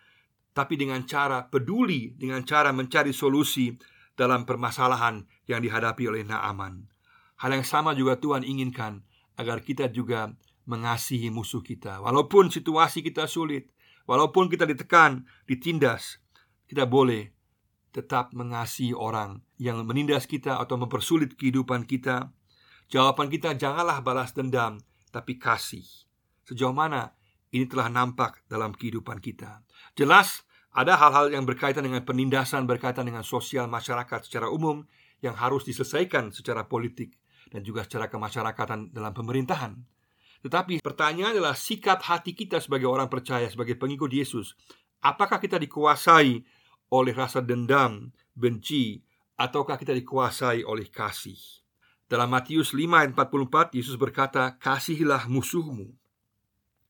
tapi 0.53 0.77
dengan 0.77 1.03
cara 1.05 1.45
peduli, 1.45 2.13
dengan 2.13 2.45
cara 2.45 2.69
mencari 2.71 3.12
solusi 3.13 3.73
dalam 4.17 4.45
permasalahan 4.45 5.21
yang 5.45 5.62
dihadapi 5.62 6.10
oleh 6.10 6.25
Naaman. 6.25 6.89
Hal 7.38 7.53
yang 7.53 7.65
sama 7.65 7.93
juga 7.93 8.17
Tuhan 8.17 8.41
inginkan 8.41 9.05
agar 9.38 9.62
kita 9.62 9.89
juga 9.93 10.33
mengasihi 10.65 11.29
musuh 11.29 11.62
kita. 11.62 12.01
Walaupun 12.01 12.49
situasi 12.49 13.05
kita 13.05 13.29
sulit, 13.29 13.69
walaupun 14.10 14.49
kita 14.49 14.65
ditekan, 14.65 15.29
ditindas, 15.45 16.17
kita 16.65 16.89
boleh 16.89 17.29
tetap 17.93 18.33
mengasihi 18.33 18.93
orang 18.93 19.41
yang 19.57 19.81
menindas 19.86 20.29
kita 20.29 20.57
atau 20.62 20.77
mempersulit 20.77 21.33
kehidupan 21.33 21.86
kita. 21.89 22.29
Jawaban 22.89 23.29
kita 23.29 23.57
janganlah 23.57 24.05
balas 24.05 24.33
dendam, 24.33 24.81
tapi 25.10 25.38
kasih. 25.41 25.86
Sejauh 26.45 26.75
mana 26.75 27.16
ini 27.51 27.65
telah 27.67 27.88
nampak 27.88 28.43
dalam 28.47 28.75
kehidupan 28.75 29.23
kita. 29.23 29.63
Jelas 29.95 30.43
ada 30.75 30.93
hal-hal 30.99 31.33
yang 31.33 31.47
berkaitan 31.47 31.88
dengan 31.88 32.05
penindasan, 32.05 32.69
berkaitan 32.69 33.07
dengan 33.07 33.25
sosial 33.25 33.65
masyarakat 33.65 34.27
secara 34.27 34.51
umum 34.51 34.86
yang 35.23 35.33
harus 35.33 35.65
diselesaikan 35.65 36.29
secara 36.29 36.69
politik 36.69 37.17
dan 37.49 37.65
juga 37.65 37.88
secara 37.88 38.12
kemasyarakatan 38.12 38.93
dalam 38.93 39.15
pemerintahan. 39.15 39.73
Tetapi 40.45 40.86
pertanyaan 40.86 41.33
adalah 41.33 41.57
sikap 41.57 42.05
hati 42.05 42.38
kita 42.38 42.62
sebagai 42.62 42.86
orang 42.86 43.10
percaya, 43.10 43.49
sebagai 43.49 43.73
pengikut 43.73 44.12
Yesus. 44.12 44.53
Apakah 45.01 45.41
kita 45.41 45.57
dikuasai 45.57 46.45
oleh 46.93 47.13
rasa 47.15 47.41
dendam, 47.41 48.13
benci, 48.38 49.01
ataukah 49.33 49.81
kita 49.81 49.97
dikuasai 49.97 50.62
oleh 50.62 50.93
kasih? 50.93 51.38
Dalam 52.07 52.31
Matius 52.31 52.71
5 52.71 52.88
ayat 53.01 53.12
44, 53.12 53.75
Yesus 53.75 53.99
berkata, 53.99 54.55
Kasihilah 54.55 55.27
musuhmu. 55.27 55.91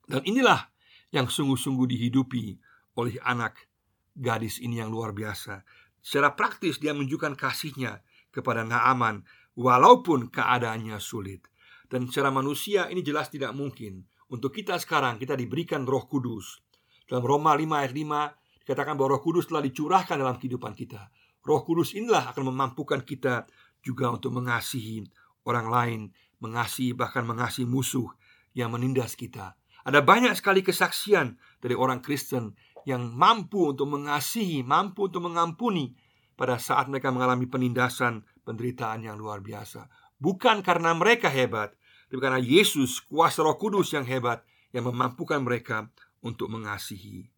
Dan 0.08 0.24
inilah 0.24 0.72
yang 1.12 1.28
sungguh-sungguh 1.28 1.88
dihidupi 1.88 2.56
oleh 2.96 3.20
anak 3.28 3.68
gadis 4.16 4.58
ini 4.64 4.80
yang 4.80 4.90
luar 4.90 5.12
biasa. 5.14 5.62
Secara 6.00 6.34
praktis 6.34 6.80
dia 6.80 6.96
menunjukkan 6.96 7.36
kasihnya 7.36 8.02
kepada 8.32 8.64
Naaman 8.64 9.28
walaupun 9.60 10.32
keadaannya 10.32 10.98
sulit. 10.98 11.46
Dan 11.88 12.08
secara 12.08 12.32
manusia 12.32 12.88
ini 12.88 13.04
jelas 13.04 13.28
tidak 13.28 13.52
mungkin. 13.52 14.08
Untuk 14.28 14.52
kita 14.56 14.76
sekarang 14.80 15.20
kita 15.20 15.36
diberikan 15.36 15.88
Roh 15.88 16.08
Kudus. 16.08 16.60
Dalam 17.08 17.24
Roma 17.24 17.56
5 17.56 17.64
ayat 17.64 17.94
5 17.96 18.64
dikatakan 18.68 19.00
bahwa 19.00 19.16
Roh 19.16 19.24
Kudus 19.24 19.48
telah 19.48 19.64
dicurahkan 19.64 20.20
dalam 20.20 20.36
kehidupan 20.36 20.76
kita. 20.76 21.08
Roh 21.48 21.64
Kudus 21.64 21.96
inilah 21.96 22.36
akan 22.36 22.52
memampukan 22.52 23.00
kita 23.08 23.48
juga 23.80 24.12
untuk 24.12 24.36
mengasihi 24.36 25.08
orang 25.48 25.68
lain, 25.72 26.00
mengasihi 26.44 26.92
bahkan 26.92 27.24
mengasihi 27.24 27.64
musuh 27.64 28.12
yang 28.52 28.76
menindas 28.76 29.16
kita. 29.16 29.56
Ada 29.88 30.04
banyak 30.04 30.36
sekali 30.36 30.60
kesaksian 30.68 31.40
dari 31.64 31.72
orang 31.72 32.04
Kristen 32.04 32.52
yang 32.84 33.08
mampu 33.16 33.72
untuk 33.72 33.88
mengasihi, 33.88 34.60
mampu 34.60 35.08
untuk 35.08 35.24
mengampuni 35.24 35.96
pada 36.36 36.60
saat 36.60 36.92
mereka 36.92 37.08
mengalami 37.08 37.48
penindasan, 37.48 38.28
penderitaan 38.44 39.08
yang 39.08 39.16
luar 39.16 39.40
biasa. 39.40 39.88
Bukan 40.20 40.60
karena 40.60 40.92
mereka 40.92 41.32
hebat, 41.32 41.72
tapi 42.12 42.20
karena 42.20 42.36
Yesus, 42.36 43.00
kuasa 43.00 43.48
Roh 43.48 43.56
Kudus 43.56 43.96
yang 43.96 44.04
hebat 44.04 44.44
yang 44.76 44.92
memampukan 44.92 45.40
mereka 45.40 45.88
untuk 46.20 46.52
mengasihi. 46.52 47.32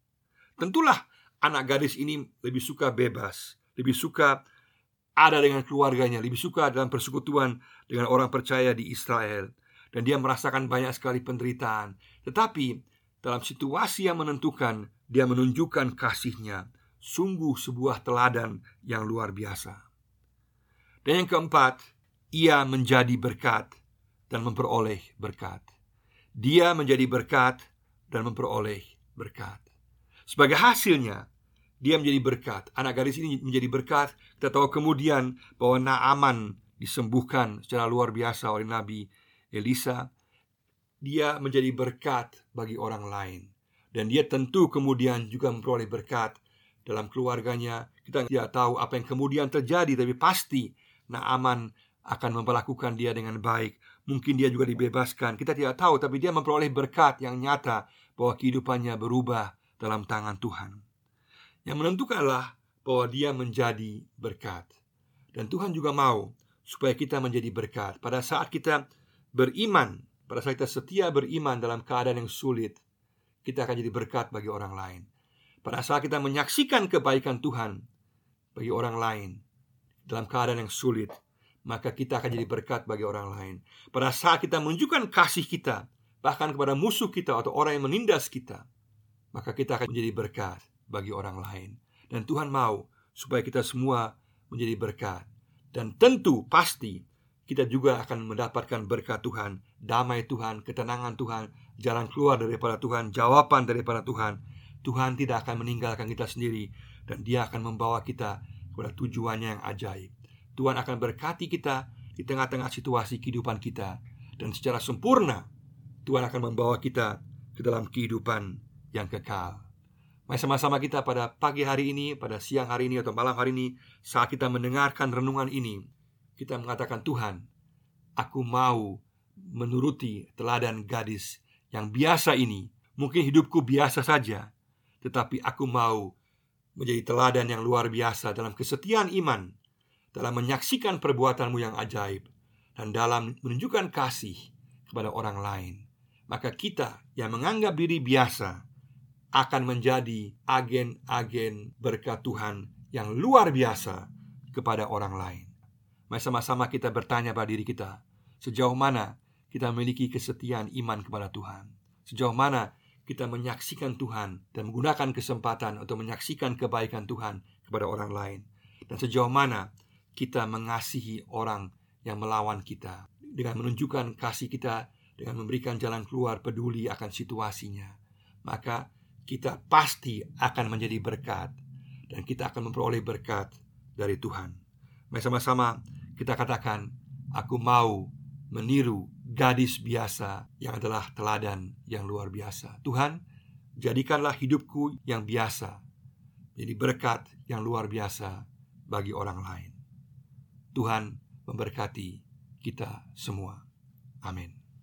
Tentulah 0.58 1.06
anak 1.38 1.70
gadis 1.70 1.94
ini 1.94 2.18
lebih 2.42 2.58
suka 2.58 2.90
bebas, 2.90 3.62
lebih 3.78 3.94
suka 3.94 4.42
ada 5.14 5.38
dengan 5.38 5.62
keluarganya, 5.62 6.18
lebih 6.18 6.38
suka 6.38 6.66
dalam 6.74 6.90
persekutuan 6.90 7.62
dengan 7.86 8.10
orang 8.10 8.26
percaya 8.26 8.74
di 8.74 8.90
Israel 8.90 9.54
dan 9.90 10.06
dia 10.06 10.16
merasakan 10.16 10.70
banyak 10.70 10.94
sekali 10.94 11.20
penderitaan. 11.22 11.98
Tetapi 12.26 12.66
dalam 13.20 13.42
situasi 13.42 14.08
yang 14.08 14.22
menentukan, 14.22 14.88
dia 15.10 15.26
menunjukkan 15.26 15.98
kasihnya, 15.98 16.70
sungguh 17.02 17.58
sebuah 17.58 18.06
teladan 18.06 18.62
yang 18.86 19.04
luar 19.04 19.34
biasa. 19.34 19.76
Dan 21.02 21.24
yang 21.24 21.28
keempat, 21.28 21.82
ia 22.30 22.62
menjadi 22.62 23.18
berkat 23.18 23.74
dan 24.30 24.46
memperoleh 24.46 25.02
berkat. 25.18 25.60
Dia 26.30 26.72
menjadi 26.72 27.04
berkat 27.10 27.58
dan 28.06 28.22
memperoleh 28.22 28.86
berkat. 29.18 29.58
Sebagai 30.22 30.54
hasilnya, 30.54 31.26
dia 31.82 31.98
menjadi 31.98 32.20
berkat. 32.22 32.70
Anak 32.78 33.02
gadis 33.02 33.18
ini 33.18 33.42
menjadi 33.42 33.66
berkat. 33.66 34.14
Kita 34.38 34.52
tahu 34.52 34.70
kemudian 34.70 35.40
bahwa 35.58 35.76
Naaman 35.80 36.54
disembuhkan 36.76 37.64
secara 37.64 37.88
luar 37.90 38.14
biasa 38.14 38.52
oleh 38.52 38.68
Nabi 38.68 39.08
Elisa. 39.50 40.10
Dia 41.00 41.40
menjadi 41.40 41.72
berkat 41.72 42.40
bagi 42.54 42.76
orang 42.76 43.04
lain. 43.08 43.42
Dan 43.90 44.06
dia 44.06 44.22
tentu 44.22 44.70
kemudian 44.70 45.26
juga 45.26 45.50
memperoleh 45.50 45.90
berkat 45.90 46.38
dalam 46.86 47.10
keluarganya. 47.10 47.90
Kita 48.04 48.30
tidak 48.30 48.54
tahu 48.54 48.78
apa 48.78 48.98
yang 49.00 49.06
kemudian 49.06 49.46
terjadi, 49.50 49.98
tapi 49.98 50.14
pasti 50.14 50.70
Naaman 51.10 51.66
akan 52.06 52.30
memperlakukan 52.42 52.94
dia 52.94 53.10
dengan 53.10 53.42
baik. 53.42 53.78
Mungkin 54.06 54.38
dia 54.38 54.46
juga 54.50 54.66
dibebaskan. 54.66 55.34
Kita 55.34 55.54
tidak 55.54 55.78
tahu, 55.78 55.98
tapi 55.98 56.22
dia 56.22 56.30
memperoleh 56.30 56.70
berkat 56.70 57.22
yang 57.22 57.38
nyata 57.38 57.90
bahwa 58.14 58.38
kehidupannya 58.38 58.94
berubah 58.94 59.54
dalam 59.80 60.06
tangan 60.06 60.38
Tuhan. 60.38 60.70
Yang 61.66 61.76
menentukanlah 61.76 62.60
bahwa 62.86 63.04
dia 63.10 63.30
menjadi 63.34 64.06
berkat. 64.16 64.66
Dan 65.30 65.46
Tuhan 65.46 65.70
juga 65.70 65.94
mau 65.94 66.34
supaya 66.66 66.94
kita 66.94 67.18
menjadi 67.22 67.50
berkat. 67.50 67.98
Pada 68.02 68.22
saat 68.22 68.50
kita 68.50 68.86
beriman, 69.30 70.02
pada 70.30 70.42
saat 70.42 70.58
kita 70.58 70.70
setia 70.70 71.10
beriman 71.10 71.58
dalam 71.58 71.82
keadaan 71.82 72.22
yang 72.22 72.30
sulit, 72.30 72.78
kita 73.42 73.66
akan 73.66 73.74
jadi 73.80 73.90
berkat 73.90 74.30
bagi 74.30 74.46
orang 74.46 74.74
lain. 74.76 75.02
Pada 75.60 75.84
saat 75.84 76.04
kita 76.04 76.22
menyaksikan 76.22 76.88
kebaikan 76.88 77.42
Tuhan 77.44 77.84
bagi 78.56 78.70
orang 78.72 78.96
lain, 78.96 79.30
dalam 80.06 80.24
keadaan 80.24 80.64
yang 80.64 80.72
sulit, 80.72 81.12
maka 81.64 81.92
kita 81.92 82.18
akan 82.18 82.32
jadi 82.32 82.46
berkat 82.48 82.88
bagi 82.88 83.04
orang 83.04 83.28
lain. 83.36 83.54
Pada 83.92 84.10
saat 84.10 84.40
kita 84.40 84.58
menunjukkan 84.58 85.12
kasih 85.12 85.44
kita, 85.44 85.90
bahkan 86.24 86.52
kepada 86.56 86.72
musuh 86.72 87.12
kita 87.12 87.36
atau 87.36 87.52
orang 87.52 87.76
yang 87.76 87.84
menindas 87.88 88.32
kita, 88.32 88.64
maka 89.36 89.52
kita 89.52 89.76
akan 89.76 89.92
menjadi 89.92 90.10
berkat 90.16 90.60
bagi 90.88 91.12
orang 91.12 91.38
lain. 91.38 91.70
Dan 92.10 92.26
Tuhan 92.26 92.50
mau 92.50 92.88
supaya 93.14 93.44
kita 93.44 93.62
semua 93.62 94.16
menjadi 94.50 94.74
berkat. 94.74 95.24
Dan 95.70 95.94
tentu 95.94 96.48
pasti 96.50 96.98
kita 97.50 97.66
juga 97.66 97.98
akan 98.06 98.30
mendapatkan 98.30 98.86
berkat 98.86 99.26
Tuhan, 99.26 99.58
damai 99.82 100.22
Tuhan, 100.30 100.62
ketenangan 100.62 101.18
Tuhan, 101.18 101.50
jalan 101.82 102.06
keluar 102.06 102.38
daripada 102.38 102.78
Tuhan, 102.78 103.10
jawaban 103.10 103.66
daripada 103.66 104.06
Tuhan. 104.06 104.38
Tuhan 104.86 105.18
tidak 105.18 105.42
akan 105.42 105.66
meninggalkan 105.66 106.06
kita 106.06 106.30
sendiri 106.30 106.70
dan 107.10 107.26
Dia 107.26 107.50
akan 107.50 107.74
membawa 107.74 108.06
kita 108.06 108.38
kepada 108.70 108.94
tujuannya 108.94 109.58
yang 109.58 109.62
ajaib. 109.66 110.14
Tuhan 110.54 110.78
akan 110.78 110.96
berkati 111.02 111.50
kita 111.50 111.90
di 112.14 112.22
tengah-tengah 112.22 112.70
situasi 112.70 113.18
kehidupan 113.18 113.58
kita 113.58 113.98
dan 114.38 114.54
secara 114.54 114.78
sempurna 114.78 115.50
Tuhan 116.06 116.22
akan 116.30 116.54
membawa 116.54 116.78
kita 116.78 117.18
ke 117.58 117.66
dalam 117.66 117.90
kehidupan 117.90 118.62
yang 118.94 119.10
kekal. 119.10 119.58
Mari 120.30 120.38
sama-sama 120.38 120.78
kita 120.78 121.02
pada 121.02 121.34
pagi 121.34 121.66
hari 121.66 121.90
ini, 121.90 122.14
pada 122.14 122.38
siang 122.38 122.70
hari 122.70 122.86
ini 122.86 123.02
atau 123.02 123.10
malam 123.10 123.34
hari 123.34 123.50
ini 123.50 123.74
saat 124.06 124.30
kita 124.30 124.46
mendengarkan 124.46 125.10
renungan 125.10 125.50
ini, 125.50 125.82
kita 126.40 126.56
mengatakan 126.56 127.04
Tuhan, 127.04 127.44
aku 128.16 128.40
mau 128.40 128.96
menuruti 129.36 130.24
teladan 130.40 130.88
gadis 130.88 131.44
yang 131.68 131.92
biasa 131.92 132.32
ini. 132.32 132.72
Mungkin 132.96 133.28
hidupku 133.28 133.60
biasa 133.60 134.00
saja, 134.00 134.48
tetapi 135.04 135.44
aku 135.44 135.68
mau 135.68 136.16
menjadi 136.72 137.12
teladan 137.12 137.44
yang 137.52 137.60
luar 137.60 137.92
biasa 137.92 138.32
dalam 138.32 138.56
kesetiaan 138.56 139.12
iman, 139.20 139.52
dalam 140.16 140.32
menyaksikan 140.40 140.96
perbuatanmu 140.96 141.60
yang 141.60 141.76
ajaib, 141.76 142.24
dan 142.72 142.88
dalam 142.96 143.36
menunjukkan 143.44 143.92
kasih 143.92 144.36
kepada 144.88 145.12
orang 145.12 145.44
lain. 145.44 145.74
Maka 146.24 146.56
kita 146.56 147.04
yang 147.20 147.36
menganggap 147.36 147.76
diri 147.76 148.00
biasa 148.00 148.64
akan 149.36 149.62
menjadi 149.68 150.32
agen-agen 150.48 151.76
berkat 151.76 152.24
Tuhan 152.24 152.72
yang 152.96 153.12
luar 153.12 153.52
biasa 153.52 154.08
kepada 154.56 154.88
orang 154.88 155.14
lain. 155.16 155.49
Mari 156.10 156.18
sama-sama 156.18 156.66
kita 156.66 156.90
bertanya 156.90 157.30
pada 157.30 157.46
diri 157.46 157.62
kita, 157.62 158.02
sejauh 158.42 158.74
mana 158.74 159.14
kita 159.46 159.70
memiliki 159.70 160.10
kesetiaan 160.10 160.66
iman 160.82 161.06
kepada 161.06 161.30
Tuhan? 161.30 161.70
Sejauh 162.02 162.34
mana 162.34 162.74
kita 163.06 163.30
menyaksikan 163.30 163.94
Tuhan 163.94 164.42
dan 164.50 164.62
menggunakan 164.66 165.14
kesempatan 165.14 165.78
untuk 165.78 166.02
menyaksikan 166.02 166.58
kebaikan 166.58 167.06
Tuhan 167.06 167.46
kepada 167.62 167.86
orang 167.86 168.10
lain, 168.10 168.40
dan 168.90 168.98
sejauh 168.98 169.30
mana 169.30 169.70
kita 170.18 170.50
mengasihi 170.50 171.30
orang 171.30 171.70
yang 172.02 172.18
melawan 172.18 172.58
kita 172.66 173.06
dengan 173.22 173.62
menunjukkan 173.62 174.18
kasih 174.18 174.50
kita 174.50 174.90
dengan 175.14 175.46
memberikan 175.46 175.78
jalan 175.78 176.02
keluar 176.02 176.42
peduli 176.42 176.90
akan 176.90 177.14
situasinya, 177.14 177.86
maka 178.50 178.90
kita 179.30 179.62
pasti 179.70 180.18
akan 180.26 180.74
menjadi 180.74 180.98
berkat 180.98 181.54
dan 182.10 182.26
kita 182.26 182.50
akan 182.50 182.74
memperoleh 182.74 182.98
berkat 182.98 183.54
dari 183.94 184.18
Tuhan. 184.18 184.50
Mari 185.14 185.22
sama-sama 185.22 185.99
kita 186.20 186.36
katakan, 186.36 186.92
aku 187.32 187.56
mau 187.56 188.12
meniru 188.52 189.08
gadis 189.24 189.80
biasa 189.80 190.52
yang 190.60 190.76
adalah 190.76 191.08
teladan 191.16 191.72
yang 191.88 192.04
luar 192.04 192.28
biasa. 192.28 192.84
Tuhan, 192.84 193.24
jadikanlah 193.80 194.36
hidupku 194.36 195.00
yang 195.08 195.24
biasa 195.24 195.80
jadi 196.60 196.76
berkat 196.76 197.24
yang 197.48 197.64
luar 197.64 197.88
biasa 197.88 198.44
bagi 198.84 199.16
orang 199.16 199.40
lain. 199.40 199.72
Tuhan 200.76 201.16
memberkati 201.48 202.20
kita 202.60 203.08
semua. 203.16 203.64
Amin. 204.20 204.59